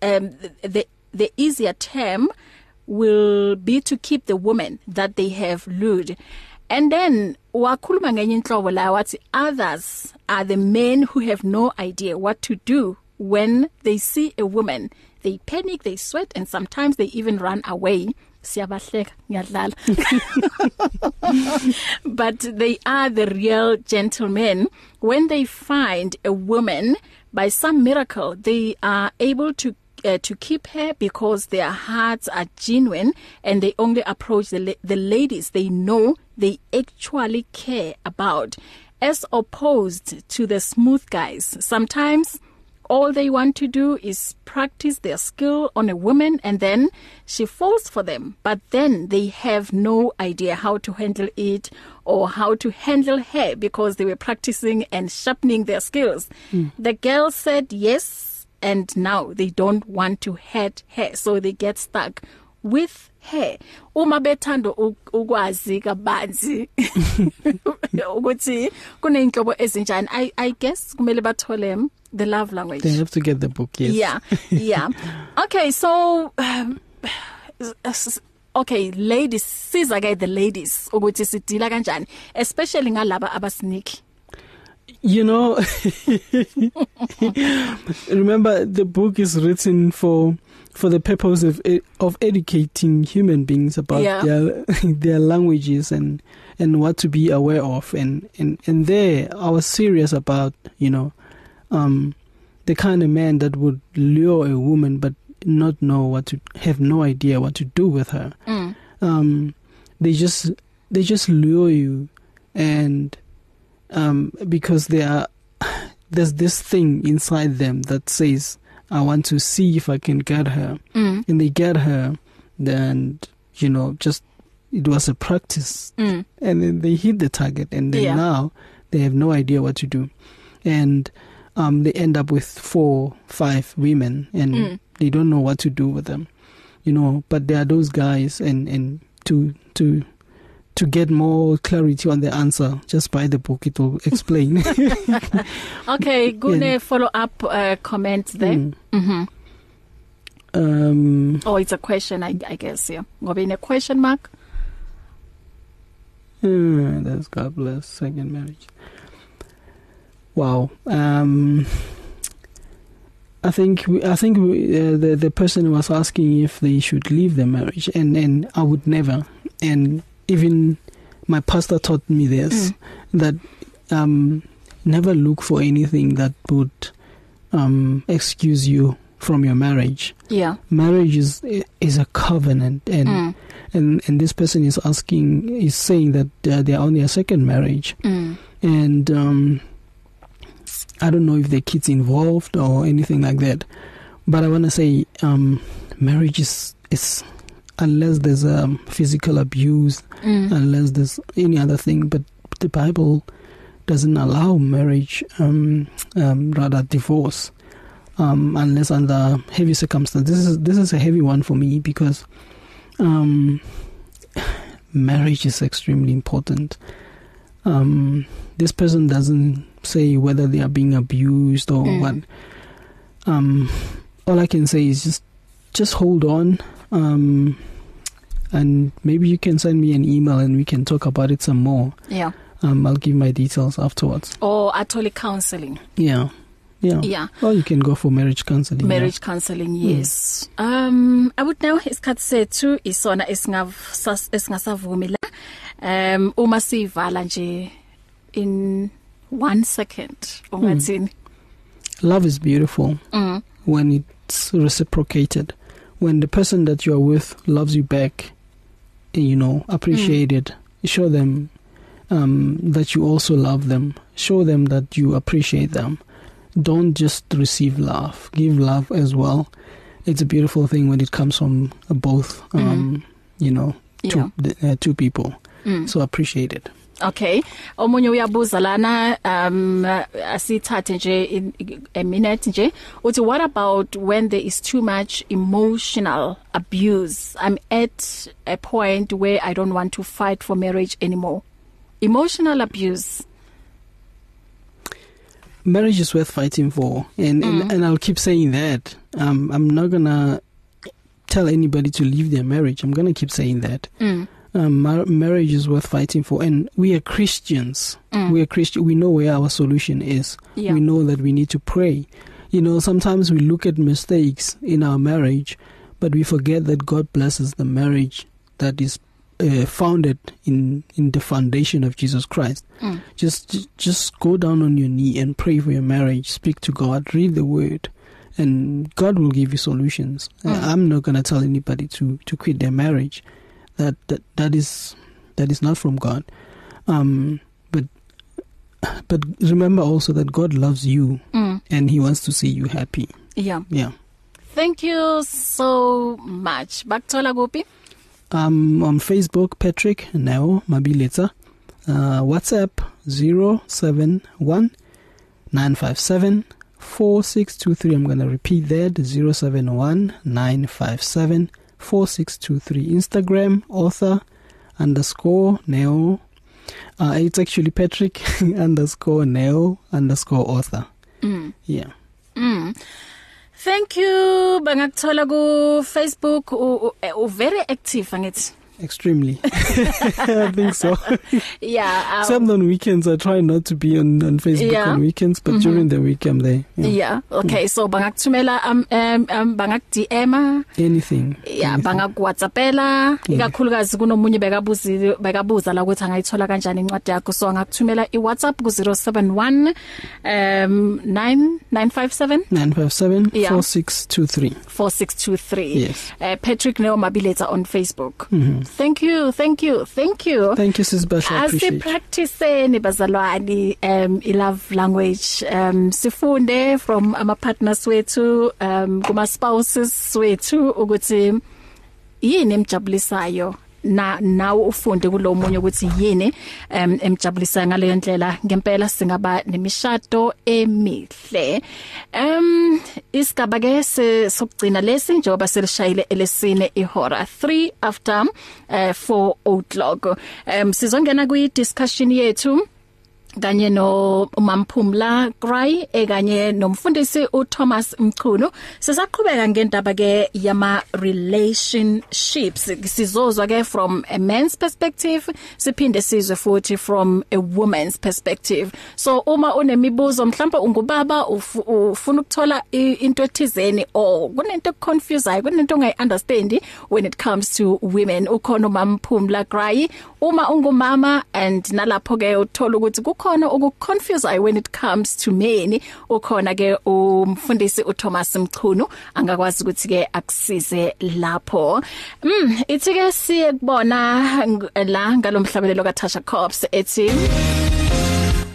um 0.00 0.36
the 0.62 0.86
the 1.12 1.32
easier 1.36 1.72
term 1.72 2.28
will 2.86 3.56
be 3.56 3.80
to 3.80 3.96
keep 3.96 4.26
the 4.26 4.36
woman 4.36 4.78
that 4.86 5.16
they 5.16 5.28
have 5.30 5.66
lured. 5.66 6.16
And 6.72 6.90
then 6.90 7.36
wakhuluma 7.54 8.12
ngenye 8.12 8.34
inhlobo 8.34 8.70
la 8.70 8.90
wathi 8.92 9.18
others 9.34 10.14
are 10.26 10.44
the 10.44 10.56
men 10.56 11.02
who 11.02 11.20
have 11.20 11.44
no 11.44 11.70
idea 11.78 12.16
what 12.16 12.40
to 12.40 12.56
do 12.64 12.96
when 13.18 13.68
they 13.82 13.98
see 13.98 14.32
a 14.38 14.46
woman. 14.46 14.90
They 15.22 15.38
panic 15.44 15.82
they 15.82 15.96
sweat 15.96 16.32
and 16.34 16.48
sometimes 16.48 16.96
they 16.96 17.10
even 17.12 17.36
run 17.36 17.60
away. 17.64 18.08
Siyabahleka 18.42 19.12
ngiyadlala. 19.30 19.74
But 22.04 22.40
they 22.40 22.78
are 22.86 23.10
the 23.10 23.26
real 23.26 23.76
gentlemen. 23.76 24.68
When 25.00 25.28
they 25.28 25.44
find 25.44 26.16
a 26.24 26.32
woman 26.32 26.96
by 27.34 27.48
some 27.50 27.84
miracle 27.84 28.34
they 28.34 28.76
are 28.82 29.12
able 29.20 29.52
to 29.54 29.74
uh, 30.04 30.18
to 30.22 30.36
keep 30.36 30.66
her 30.68 30.94
because 30.94 31.46
their 31.46 31.70
hearts 31.70 32.28
are 32.28 32.46
genuine 32.56 33.12
and 33.42 33.62
they 33.62 33.74
only 33.78 34.02
approach 34.02 34.50
the 34.50 34.58
la 34.58 34.72
the 34.82 34.96
ladies 34.96 35.50
they 35.50 35.68
know 35.68 36.16
they 36.36 36.58
actually 36.72 37.46
care 37.52 37.94
about. 38.04 38.56
As 39.00 39.24
opposed 39.32 40.28
to 40.28 40.46
the 40.46 40.60
smooth 40.60 41.08
guys 41.10 41.56
sometimes 41.60 42.38
all 42.92 43.10
they 43.10 43.30
want 43.30 43.56
to 43.56 43.66
do 43.66 43.98
is 44.02 44.34
practice 44.44 44.98
their 44.98 45.16
skill 45.16 45.72
on 45.74 45.88
a 45.88 45.96
woman 45.96 46.38
and 46.44 46.60
then 46.60 46.90
she 47.24 47.46
falls 47.46 47.88
for 47.88 48.02
them. 48.02 48.36
But 48.42 48.60
then 48.70 49.08
they 49.08 49.28
have 49.28 49.72
no 49.72 50.12
idea 50.20 50.54
how 50.56 50.76
to 50.78 50.92
handle 50.92 51.28
it 51.36 51.70
or 52.04 52.28
how 52.28 52.54
to 52.56 52.70
handle 52.70 53.18
her 53.18 53.56
because 53.56 53.96
they 53.96 54.04
were 54.04 54.16
practicing 54.16 54.84
and 54.92 55.10
sharpening 55.10 55.64
their 55.64 55.80
skills. 55.80 56.28
Mm. 56.52 56.72
the 56.78 56.92
girl 56.92 57.30
said 57.30 57.72
yes 57.72 58.31
and 58.62 58.96
now 58.96 59.32
they 59.34 59.50
don't 59.50 59.86
want 59.86 60.20
to 60.20 60.32
hurt 60.52 60.82
her 60.96 61.14
so 61.14 61.40
they 61.40 61.52
get 61.52 61.78
stuck 61.78 62.22
with 62.62 63.10
her 63.20 63.58
uma 63.94 64.20
bethanda 64.20 64.70
ukwazi 65.12 65.80
kabanzi 65.80 66.68
ukuthi 68.16 68.72
kuneyinhlobo 69.00 69.54
ezinjani. 69.58 70.08
I 70.10 70.32
i 70.36 70.52
guess 70.52 70.96
kumele 70.96 71.20
bathole 71.20 71.88
the 72.14 72.26
love 72.26 72.52
language. 72.52 72.82
They 72.82 72.96
have 72.98 73.10
to 73.10 73.20
get 73.20 73.40
the 73.40 73.48
book 73.48 73.80
yes. 73.80 73.94
Yeah 73.94 74.20
yeah. 74.50 74.88
Okay 75.44 75.70
so 75.70 76.32
um, 76.38 76.80
okay 78.54 78.90
ladies 78.92 79.44
siza 79.44 80.00
ke 80.00 80.18
the 80.18 80.26
ladies 80.26 80.88
ukuthi 80.92 81.24
sidila 81.24 81.70
kanjani 81.70 82.06
especially 82.34 82.90
ngalaba 82.90 83.32
abasneaky 83.32 84.01
you 85.02 85.24
know 85.24 85.56
remember 88.08 88.64
the 88.64 88.84
book 88.84 89.18
is 89.18 89.36
written 89.40 89.90
for 89.90 90.36
for 90.72 90.88
the 90.88 91.00
purpose 91.00 91.42
of 91.42 91.60
of 92.00 92.16
educating 92.22 93.02
human 93.02 93.44
beings 93.44 93.76
about 93.76 94.02
yeah. 94.02 94.22
their 94.22 94.64
their 94.84 95.18
languages 95.18 95.92
and 95.92 96.22
and 96.58 96.80
what 96.80 96.96
to 96.96 97.08
be 97.08 97.30
aware 97.30 97.62
of 97.62 97.92
and 97.94 98.28
and 98.38 98.58
and 98.66 98.86
there 98.86 99.28
I 99.36 99.50
was 99.50 99.66
serious 99.66 100.12
about 100.12 100.54
you 100.78 100.88
know 100.90 101.12
um 101.70 102.14
the 102.66 102.74
kind 102.74 103.02
of 103.02 103.10
man 103.10 103.38
that 103.38 103.56
would 103.56 103.80
lure 103.96 104.50
a 104.50 104.58
woman 104.58 104.98
but 104.98 105.14
not 105.44 105.80
know 105.82 106.04
what 106.04 106.26
to 106.26 106.40
have 106.56 106.78
no 106.78 107.02
idea 107.02 107.40
what 107.40 107.56
to 107.56 107.64
do 107.64 107.88
with 107.88 108.10
her 108.10 108.32
mm. 108.46 108.76
um 109.00 109.52
they 110.00 110.12
just 110.12 110.52
they 110.90 111.02
just 111.02 111.28
lure 111.28 111.70
you 111.70 112.08
and 112.54 113.16
um 113.92 114.32
because 114.48 114.88
they 114.88 115.02
are 115.02 115.26
there's 116.10 116.34
this 116.34 116.60
thing 116.60 117.06
inside 117.06 117.58
them 117.58 117.82
that 117.82 118.08
says 118.08 118.58
I 118.92 119.00
want 119.00 119.24
to 119.26 119.40
see 119.40 119.76
if 119.76 119.88
I 119.88 119.96
can 119.96 120.18
get 120.18 120.48
her. 120.48 120.78
Mm. 120.94 121.26
And 121.26 121.40
they 121.40 121.48
get 121.48 121.78
her, 121.78 122.14
then, 122.58 123.18
you 123.54 123.70
know, 123.70 123.96
just 123.98 124.22
it 124.70 124.86
was 124.86 125.08
a 125.08 125.14
practice. 125.14 125.94
Mm. 125.96 126.26
And 126.42 126.62
then 126.62 126.80
they 126.80 126.94
hit 126.94 127.18
the 127.18 127.30
target, 127.30 127.68
and 127.72 127.92
then 127.92 128.02
yeah. 128.02 128.14
now 128.14 128.52
they 128.90 128.98
have 128.98 129.14
no 129.14 129.32
idea 129.32 129.62
what 129.62 129.76
to 129.76 129.86
do. 129.86 130.10
And 130.64 131.10
um, 131.56 131.84
they 131.84 131.92
end 131.92 132.18
up 132.18 132.30
with 132.30 132.46
four, 132.46 133.14
five 133.26 133.74
women, 133.78 134.28
and 134.34 134.54
mm. 134.54 134.80
they 134.98 135.08
don't 135.08 135.30
know 135.30 135.40
what 135.40 135.58
to 135.60 135.70
do 135.70 135.88
with 135.88 136.04
them. 136.04 136.28
You 136.84 136.92
know, 136.92 137.24
but 137.30 137.48
there 137.48 137.62
are 137.62 137.64
those 137.64 137.88
guys, 137.88 138.40
and, 138.40 138.68
and 138.68 139.00
to 139.24 139.54
to 139.74 140.04
to 140.74 140.86
get 140.86 141.10
more 141.10 141.58
clarity 141.58 142.08
on 142.08 142.20
the 142.20 142.32
answer. 142.34 142.80
Just 142.86 143.10
buy 143.10 143.26
the 143.26 143.38
book 143.38 143.66
it 143.66 143.78
will 143.78 143.98
explain. 144.06 144.62
Okay 145.88 146.32
gune 146.32 146.60
yeah. 146.62 146.78
follow 146.78 147.10
up 147.14 147.32
uh, 147.44 147.76
comment 147.82 148.26
there. 148.28 148.54
Mm. 148.54 148.74
mhm 148.92 149.28
um 150.54 151.40
oh 151.46 151.56
it's 151.56 151.72
a 151.72 151.78
question 151.78 152.22
i 152.22 152.36
i 152.46 152.56
guess 152.56 152.90
yeah. 152.90 153.02
Ngoba 153.22 153.42
in 153.42 153.52
a 153.52 153.56
question 153.56 154.00
mark? 154.00 154.30
Mm, 156.42 157.04
that's 157.04 157.26
god 157.28 157.54
bless 157.56 157.86
second 157.86 158.30
marriage. 158.32 158.66
Wow 160.34 160.70
um 160.86 161.66
I 163.44 163.50
think 163.50 163.86
we, 163.88 164.04
I 164.04 164.14
think 164.14 164.38
we, 164.38 164.76
uh, 164.78 164.96
the 164.96 165.16
the 165.16 165.30
person 165.30 165.70
was 165.72 165.90
asking 165.90 166.42
if 166.42 166.60
they 166.60 166.78
should 166.80 167.10
leave 167.10 167.36
the 167.36 167.46
marriage 167.46 167.88
and 167.94 168.16
and 168.16 168.48
I 168.54 168.62
would 168.62 168.86
never 168.86 169.26
and 169.62 170.02
even 170.32 170.76
my 171.28 171.40
pastor 171.40 171.78
taught 171.78 172.08
me 172.08 172.26
this 172.26 172.70
mm. 172.70 172.74
that 173.12 173.34
um 173.94 174.42
never 174.84 175.14
look 175.14 175.42
for 175.42 175.60
anything 175.60 176.14
that 176.14 176.32
would 176.50 176.70
um 177.52 178.02
excuse 178.08 178.66
you 178.66 178.96
from 179.18 179.44
your 179.44 179.54
marriage 179.54 180.14
yeah 180.28 180.56
marriage 180.70 181.16
is 181.16 181.42
is 181.80 181.98
a 181.98 182.04
covenant 182.06 182.82
and 182.88 183.08
mm. 183.08 183.34
and 183.72 184.02
and 184.06 184.20
this 184.20 184.32
person 184.32 184.64
is 184.64 184.80
asking 184.84 185.48
is 185.54 185.76
saying 185.76 186.12
that 186.12 186.28
uh, 186.50 186.62
they 186.62 186.74
are 186.74 186.84
on 186.84 186.94
their 186.94 187.08
second 187.08 187.46
marriage 187.46 187.94
mm. 188.02 188.36
and 188.62 189.10
um 189.10 189.60
I 191.00 191.10
don't 191.10 191.26
know 191.26 191.36
if 191.36 191.50
the 191.50 191.60
kids 191.60 191.88
involved 191.88 192.56
or 192.56 192.84
anything 192.84 193.20
like 193.20 193.38
that 193.38 193.64
but 194.26 194.42
I 194.42 194.48
want 194.48 194.64
to 194.64 194.70
say 194.70 195.06
um 195.22 195.60
marriage 196.00 196.40
is 196.40 196.74
is 196.90 197.22
unless 197.78 198.18
there's 198.18 198.44
um, 198.44 198.78
physical 198.86 199.38
abuse, 199.38 200.02
mm. 200.22 200.52
unless 200.52 200.90
there's 200.92 201.20
any 201.36 201.58
other 201.58 201.76
thing. 201.76 202.08
But 202.08 202.22
the 202.60 202.68
Bible 202.68 203.24
doesn't 203.86 204.16
allow 204.16 204.56
marriage, 204.56 205.24
um, 205.38 205.88
um, 206.16 206.52
rather 206.52 206.82
divorce, 206.82 207.50
um, 208.18 208.56
unless 208.56 208.90
under 208.90 209.38
heavy 209.50 209.74
circumstances. 209.74 210.36
This 210.36 210.46
is 210.46 210.58
this 210.60 210.76
is 210.76 210.92
a 210.92 210.98
heavy 210.98 211.22
one 211.22 211.42
for 211.42 211.54
me 211.54 211.78
because 211.80 212.24
um, 212.98 213.60
marriage 214.92 215.46
is 215.46 215.62
extremely 215.62 216.12
important. 216.12 216.76
Um, 217.64 218.26
this 218.56 218.72
person 218.72 219.06
doesn't 219.06 219.64
say 219.82 220.16
whether 220.16 220.46
they 220.46 220.60
are 220.60 220.68
being 220.68 220.94
abused 220.94 221.70
or 221.70 221.84
mm. 221.84 222.00
what. 222.00 222.14
Um, 223.24 223.70
all 224.26 224.38
I 224.38 224.46
can 224.46 224.66
say 224.66 224.86
is 224.86 225.04
just 225.04 225.22
just 225.72 225.94
hold 225.94 226.24
on 226.24 226.58
um, 226.92 227.58
and 228.52 228.92
maybe 229.02 229.28
you 229.28 229.38
can 229.38 229.58
send 229.58 229.80
me 229.80 229.94
an 229.94 230.04
email 230.04 230.38
and 230.38 230.56
we 230.56 230.64
can 230.64 230.84
talk 230.84 231.06
about 231.06 231.30
it 231.30 231.42
some 231.42 231.56
more. 231.56 231.92
Yeah. 232.08 232.32
Um, 232.62 232.86
I'll 232.86 232.94
give 232.96 233.16
my 233.16 233.32
details 233.32 233.78
afterwards. 233.78 234.36
Or 234.40 234.72
atoli 234.72 235.12
counseling. 235.12 235.80
Yeah. 235.96 236.28
Yeah. 236.80 237.00
Yeah. 237.02 237.28
Or 237.42 237.52
you 237.52 237.62
can 237.62 237.80
go 237.80 237.94
for 237.94 238.10
marriage 238.10 238.44
counseling. 238.44 238.86
Marriage 238.86 239.18
yeah. 239.20 239.26
counseling, 239.26 239.74
yes. 239.74 240.48
Mm. 240.58 240.64
Um 240.64 241.32
I 241.38 241.42
would 241.44 241.62
now 241.62 241.78
isikhathi 241.78 242.20
sethu 242.20 242.78
isona 242.84 243.26
esingasavumi 243.28 245.08
la. 245.08 245.28
Um 245.82 246.32
uma 246.36 246.60
sivala 246.60 247.24
nje 247.24 247.70
in 248.32 248.90
1 249.32 249.64
second 249.64 250.16
ungathini? 250.52 251.08
Mm. 251.08 252.08
Love 252.08 252.26
is 252.26 252.38
beautiful 252.40 252.98
mm. 253.12 253.42
when 253.64 253.92
it's 253.92 254.52
reciprocated. 254.52 255.54
When 256.02 256.20
the 256.20 256.28
person 256.28 256.64
that 256.64 256.84
you 256.84 256.92
are 256.92 256.98
with 256.98 257.36
loves 257.46 257.76
you 257.76 257.84
back, 257.84 258.32
you 259.14 259.36
know, 259.36 259.64
appreciate 259.68 260.30
mm. 260.30 260.38
it. 260.38 260.52
Show 260.84 261.08
them 261.08 261.48
um, 262.10 262.58
that 262.60 262.94
you 262.94 263.04
also 263.06 263.36
love 263.36 263.68
them. 263.68 263.94
Show 264.16 264.42
them 264.42 264.66
that 264.66 264.96
you 264.96 265.14
appreciate 265.14 265.70
them. 265.70 265.98
Don't 266.60 266.94
just 266.94 267.24
receive 267.34 267.78
love. 267.78 268.30
Give 268.32 268.58
love 268.58 268.90
as 268.90 269.14
well. 269.14 269.48
It's 270.04 270.20
a 270.20 270.26
beautiful 270.26 270.66
thing 270.66 270.88
when 270.88 271.00
it 271.00 271.12
comes 271.12 271.38
from 271.38 271.72
both, 271.88 272.42
um, 272.52 272.96
mm. 272.96 273.02
you 273.38 273.52
know, 273.52 273.74
two, 274.08 274.32
yeah. 274.42 274.72
uh, 274.72 274.76
two 274.80 274.94
people. 274.94 275.34
Mm. 275.64 275.88
So 275.88 276.00
appreciate 276.00 276.52
it. 276.52 276.68
Okay. 277.00 277.42
Omunye 277.78 278.10
uyabuza 278.10 278.60
lana 278.60 279.18
um 279.24 279.84
asithathe 279.84 280.94
nje 280.94 281.24
in 281.24 281.52
a 281.94 282.04
minute 282.04 282.50
nje 282.50 282.72
uthi 283.04 283.20
what 283.20 283.40
about 283.40 283.96
when 283.96 284.28
there 284.28 284.40
is 284.40 284.60
too 284.60 284.82
much 284.82 285.24
emotional 285.30 286.36
abuse? 286.54 287.36
I'm 287.40 287.58
at 287.70 288.28
a 288.46 288.56
point 288.56 289.12
where 289.12 289.40
I 289.42 289.54
don't 289.54 289.74
want 289.74 289.92
to 289.94 290.02
fight 290.02 290.42
for 290.42 290.56
marriage 290.56 290.96
anymore. 291.00 291.42
Emotional 292.00 292.60
abuse. 292.60 293.24
Marriage 295.64 296.00
is 296.00 296.14
worth 296.14 296.30
fighting 296.30 296.70
for 296.70 297.06
and 297.16 297.42
mm. 297.42 297.62
and, 297.62 297.72
and 297.72 297.84
I'll 297.84 297.96
keep 297.96 298.18
saying 298.18 298.50
that. 298.52 298.94
Um 299.18 299.50
I'm 299.50 299.68
not 299.68 299.90
going 299.90 300.04
to 300.04 300.42
tell 301.26 301.48
anybody 301.48 301.90
to 301.90 302.04
leave 302.04 302.30
their 302.30 302.44
marriage. 302.44 302.82
I'm 302.82 302.92
going 302.92 303.06
to 303.06 303.14
keep 303.18 303.30
saying 303.30 303.60
that. 303.60 303.88
Mm. 303.98 304.28
Um, 304.54 304.82
mar- 304.82 305.06
marriage 305.06 305.52
is 305.52 305.68
worth 305.68 305.86
fighting 305.86 306.22
for 306.22 306.42
and 306.42 306.68
we 306.76 306.94
are 306.94 307.00
Christians. 307.00 307.96
Mm. 308.12 308.32
we 308.32 308.42
are 308.42 308.46
Christian 308.46 308.84
we 308.84 308.94
know 308.94 309.10
where 309.10 309.32
our 309.32 309.48
solution 309.50 310.02
is. 310.02 310.36
Yeah. 310.54 310.72
we 310.74 310.80
know 310.80 311.02
that 311.04 311.20
we 311.20 311.32
need 311.32 311.48
to 311.50 311.58
pray. 311.58 312.06
You 312.50 312.60
know 312.60 312.80
sometimes 312.80 313.30
we 313.32 313.38
look 313.40 313.64
at 313.66 313.78
mistakes 313.78 314.56
in 314.62 314.82
our 314.82 314.98
marriage 314.98 315.58
but 316.00 316.12
we 316.14 316.22
forget 316.22 316.64
that 316.66 316.84
God 316.84 317.12
blesses 317.12 317.54
the 317.54 317.64
marriage 317.64 318.26
that 318.58 318.80
is 318.80 318.98
uh, 319.40 319.66
founded 319.66 320.18
in 320.44 320.84
in 320.94 321.10
the 321.12 321.20
foundation 321.20 321.82
of 321.84 321.96
Jesus 321.96 322.26
Christ. 322.26 322.64
Mm. 322.80 323.00
just 323.16 323.68
just 323.78 324.18
go 324.20 324.36
down 324.36 324.62
on 324.62 324.76
your 324.76 324.88
knee 324.88 325.18
and 325.18 325.36
pray 325.36 325.58
for 325.58 325.72
your 325.72 325.82
marriage. 325.82 326.30
Speak 326.30 326.60
to 326.60 326.72
God. 326.72 327.12
Read 327.14 327.34
the 327.34 327.44
word. 327.44 327.88
And 328.38 328.94
God 328.94 329.18
will 329.18 329.30
give 329.30 329.52
you 329.52 329.58
solutions. 329.58 330.30
Mm. 330.44 330.62
I'm 330.62 330.88
not 330.88 331.02
going 331.02 331.16
to 331.16 331.22
tell 331.22 331.42
anybody 331.42 331.86
to 331.88 332.18
to 332.26 332.36
quit 332.36 332.60
their 332.60 332.70
marriage. 332.70 333.22
That 333.76 333.94
that 334.08 334.22
that 334.36 334.54
is 334.54 334.94
that 335.36 335.50
is 335.50 335.62
not 335.62 335.78
from 335.78 335.96
God. 335.96 336.24
Um, 336.86 337.40
but 337.70 337.84
but 339.08 339.20
remember 339.40 339.82
also 339.82 340.12
that 340.12 340.32
God 340.32 340.54
loves 340.54 340.86
you 340.86 341.20
Mm. 341.32 341.60
and 341.70 341.90
he 341.90 342.00
wants 342.00 342.20
to 342.24 342.32
see 342.32 342.48
you 342.48 342.66
happy. 342.66 343.08
yeah 343.36 343.62
Yeah. 343.70 343.92
thank 344.54 344.82
you 344.82 345.22
so 345.24 346.16
much 346.18 346.84
bakuthola 346.86 347.32
kuphi 347.34 347.64
Um 348.32 348.82
on 348.82 348.98
Facebook 348.98 349.58
Patrick 349.58 350.08
Neo 350.14 350.62
Mabiletsa. 350.68 351.30
Uh 351.86 352.20
WhatsApp 352.22 352.80
071 353.06 354.70
957 355.52 356.44
4623 356.78 357.94
I'm 357.94 358.04
going 358.04 358.18
to 358.18 358.28
repeat 358.28 358.68
that 358.68 358.98
071 358.98 360.12
957 360.24 361.50
4623 361.82 362.88
Instagram 362.88 363.62
author 363.68 364.20
underscore 364.78 365.58
neo. 365.66 366.20
Uh, 366.98 367.14
it's 367.16 367.38
actually 367.38 367.70
Patrick 367.70 368.22
underscore 368.40 369.26
neo 369.26 369.78
underscore 369.92 370.48
author. 370.48 370.86
Mm. 371.20 371.52
yeah. 371.66 371.90
Mm. 372.34 372.76
Thank 373.54 373.96
you 373.96 374.60
bangakuthola 374.64 375.22
ku 375.28 375.82
Facebook 375.86 376.50
u, 376.50 376.90
u, 376.90 377.22
u 377.22 377.28
very 377.28 377.60
active 377.68 378.10
angithi. 378.10 378.52
Extremely. 378.82 379.38
I 379.44 380.50
think 380.54 380.74
so. 380.74 380.96
Yeah 381.60 382.04
um, 382.14 382.20
Except 382.22 382.50
on 382.50 382.66
weekends 382.66 383.06
I 383.08 383.16
try 383.16 383.40
not 383.40 383.64
to 383.66 383.74
be 383.76 383.98
on 383.98 384.22
on 384.22 384.38
Facebook 384.38 384.72
Yeah. 384.72 384.90
on 384.92 385.00
weekends 385.00 385.40
but 385.40 385.54
mm 385.54 385.58
-hmm. 385.58 385.62
during 385.62 385.88
the 385.88 385.98
week 386.00 386.26
I'm 386.26 386.40
there 386.42 386.64
yeah, 386.76 386.90
yeah 386.92 387.20
okay 387.30 387.68
so 387.68 387.88
bangakuthumela 387.88 388.60
um, 388.70 388.84
um, 388.90 389.26
um 389.30 389.56
bangak 389.56 389.82
DM 389.90 390.34
anything. 390.78 391.36
Yeah 391.46 391.78
bangaku 391.78 392.22
WhatsAppela 392.22 393.18
ikakhulukazi 393.28 393.96
kunomunye 393.96 394.38
bekabuza 394.38 395.16
bekabuza 395.20 395.72
la 395.72 395.82
ukuthi 395.82 396.04
angayithola 396.04 396.46
kanjani 396.46 396.80
incwadi 396.80 397.10
yakho. 397.10 397.32
So 397.32 397.48
angakuthumela 397.48 398.06
iWhatsApp 398.12 398.62
ku 398.62 398.68
071 398.70 399.74
um 400.24 401.00
9957 401.06 402.38
957 402.50 403.30
Yeah. 403.32 403.52
4623 403.52 404.50
4623 404.66 405.80
Yes. 405.80 406.12
uh, 406.20 406.36
Patrick 406.42 406.78
Neo 406.78 406.96
Mabileta 406.96 407.46
on 407.50 407.64
Facebook. 407.64 408.26
Mm 408.32 408.42
-hmm. 408.42 408.64
Thank 408.76 409.02
you 409.02 409.32
thank 409.32 409.62
you 409.62 409.84
thank 409.86 410.26
you 410.26 410.54
Thank 410.56 410.78
you 410.78 410.84
sis 410.84 411.04
Basha 411.06 411.34
I 411.34 411.44
appreciate 411.46 411.74
it. 411.74 411.82
asipracticeni 411.82 412.80
bazalwane 412.80 413.76
um 413.82 414.20
i 414.24 414.32
love 414.32 414.60
language 414.74 415.44
um 415.52 415.92
sifunde 415.92 416.78
from 416.78 417.14
ama 417.14 417.34
partners 417.34 417.86
wethu 417.86 418.52
um 418.60 419.02
kuma 419.02 419.26
spouses 419.26 420.16
wethu 420.16 420.70
ukuthi 420.70 421.34
yini 422.20 422.54
emjabulisayo 422.54 423.54
na 423.84 424.20
nawe 424.20 424.62
ufunde 424.66 425.10
kulomunye 425.10 425.58
ukuthi 425.58 425.90
yini 425.98 426.32
em 426.70 426.98
emjabulisa 427.02 427.66
ngaleyo 427.66 427.96
ndlela. 427.96 428.38
Ngempela 428.46 428.88
singaba 428.88 429.42
nemishado 429.46 430.34
emihle. 430.46 431.62
Em 432.12 432.80
isigaba 433.12 433.60
ke 433.60 433.82
sokugcina 434.30 434.80
lesi 434.80 435.18
njengoba 435.18 435.48
selishayile 435.48 436.06
elesine 436.10 436.70
ihora 436.74 437.26
3 437.42 437.72
after 437.82 438.24
uh, 438.68 438.92
4 438.92 439.34
o'clock. 439.44 440.18
Em 440.46 440.72
sizongena 440.72 441.26
kwi 441.26 441.48
discussion 441.54 442.12
yethu. 442.12 442.68
Kanye 443.40 443.70
no 443.72 444.28
Mamphumla 444.38 445.32
Gray 445.40 445.88
ekanye 445.92 446.52
nomfundisi 446.52 447.28
uThomas 447.32 447.94
Mchunu 447.98 448.50
sisaqhubeka 448.80 449.48
ngendaba 449.48 449.94
ke 449.94 450.28
yama 450.34 450.82
relationships. 450.92 452.66
Sizozwa 452.66 453.46
ke 453.48 453.64
from 453.64 454.04
a 454.10 454.18
man's 454.18 454.56
perspective 454.56 455.28
siphinde 455.56 456.02
sizwe 456.02 456.36
futhi 456.36 456.78
from 456.78 457.24
a 457.32 457.36
woman's 457.40 457.96
perspective. 457.96 458.72
So 458.96 459.22
uma 459.26 459.54
unemibuzo 459.54 460.26
mhlawumbe 460.26 460.58
ungubaba 460.58 461.26
ufuna 461.26 462.20
ukuthola 462.20 462.62
into 462.72 463.22
ethizeni 463.22 463.86
or 463.94 464.30
kunento 464.30 464.70
econfuseayo 464.70 465.42
kunento 465.42 465.74
ongayiunderstand 465.74 466.60
when 466.90 467.06
it 467.06 467.16
comes 467.16 467.54
to 467.56 467.78
women. 467.82 468.26
Ukhona 468.28 468.66
uMamphumla 468.66 469.48
Gray 469.48 469.88
uma 470.22 470.48
ungumama 470.48 471.24
and 471.34 471.64
nalapho 471.64 472.16
ke 472.16 472.36
uthola 472.36 472.78
ukuthi 472.78 473.02
kukhona 473.02 473.46
okuconfuse 473.50 474.38
when 474.40 474.56
it 474.56 474.70
comes 474.70 475.16
to 475.16 475.32
men 475.32 475.80
ukhona 476.08 476.54
ke 476.54 476.78
umfundisi 476.86 477.82
uThomas 477.82 478.36
Mchunu 478.36 478.86
angakwazi 479.16 479.64
ukuthi 479.64 479.88
ke 479.88 480.08
akusize 480.12 480.94
lapho. 481.00 481.82
Mm 482.22 482.62
ithi 482.68 482.94
ke 482.94 483.12
siye 483.12 483.52
kubona 483.52 484.46
la 484.86 485.18
ngalomhlabelelo 485.18 485.82
kaTasha 485.82 486.24
Cops 486.24 486.64
ethi 486.72 487.71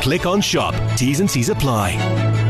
click 0.00 0.26
on 0.26 0.40
shop. 0.40 0.74
T's 0.96 1.20
and 1.20 1.30
C's 1.30 1.48
apply. 1.48 2.42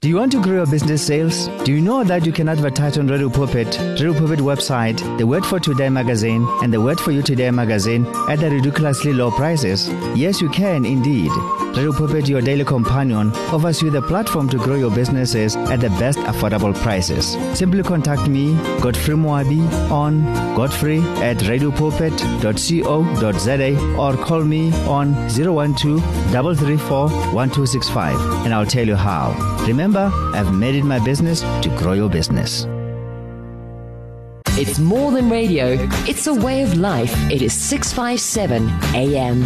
Do 0.00 0.08
you 0.08 0.16
want 0.16 0.32
to 0.32 0.42
grow 0.42 0.54
your 0.54 0.66
business 0.66 1.06
sales? 1.06 1.46
Do 1.64 1.72
you 1.72 1.80
know 1.80 2.02
that 2.02 2.26
you 2.26 2.32
can 2.32 2.48
advertise 2.48 2.98
on 2.98 3.06
Radio 3.06 3.30
Pulpit, 3.30 3.78
Radio 3.78 4.12
Pulpit 4.12 4.40
website, 4.40 4.98
the 5.16 5.26
Word 5.26 5.46
for 5.46 5.60
Today 5.60 5.88
magazine, 5.90 6.44
and 6.60 6.72
the 6.72 6.80
Word 6.80 6.98
for 6.98 7.12
You 7.12 7.22
Today 7.22 7.52
magazine 7.52 8.04
at 8.28 8.40
the 8.40 8.50
ridiculously 8.50 9.12
low 9.12 9.30
prices? 9.30 9.88
Yes, 10.16 10.40
you 10.40 10.48
can 10.48 10.84
indeed. 10.84 11.30
Radio 11.74 11.90
Pulpit, 11.90 12.28
your 12.28 12.42
daily 12.42 12.66
companion, 12.66 13.32
offers 13.50 13.80
you 13.80 13.88
the 13.90 14.02
platform 14.02 14.46
to 14.50 14.58
grow 14.58 14.74
your 14.74 14.90
businesses 14.90 15.56
at 15.56 15.80
the 15.80 15.88
best 15.90 16.18
affordable 16.18 16.74
prices. 16.74 17.34
Simply 17.58 17.82
contact 17.82 18.28
me, 18.28 18.52
Godfrey 18.82 19.14
Moabi, 19.14 19.66
on 19.90 20.22
godfrey 20.54 20.98
at 21.22 21.38
radiopulpit.co.za 21.38 23.96
or 23.96 24.16
call 24.22 24.44
me 24.44 24.70
on 24.86 25.14
012 25.30 26.02
334 26.30 27.08
1265 27.08 28.20
and 28.44 28.52
I'll 28.52 28.66
tell 28.66 28.86
you 28.86 28.96
how. 28.96 29.32
Remember, 29.66 30.10
I've 30.34 30.52
made 30.54 30.74
it 30.74 30.84
my 30.84 30.98
business 31.02 31.40
to 31.40 31.74
grow 31.78 31.94
your 31.94 32.10
business. 32.10 32.66
It's 34.58 34.78
more 34.78 35.10
than 35.10 35.30
radio, 35.30 35.88
it's 36.06 36.26
a 36.26 36.34
way 36.34 36.62
of 36.62 36.76
life. 36.76 37.14
It 37.30 37.40
is 37.40 37.54
657 37.54 38.68
AM. 38.94 39.42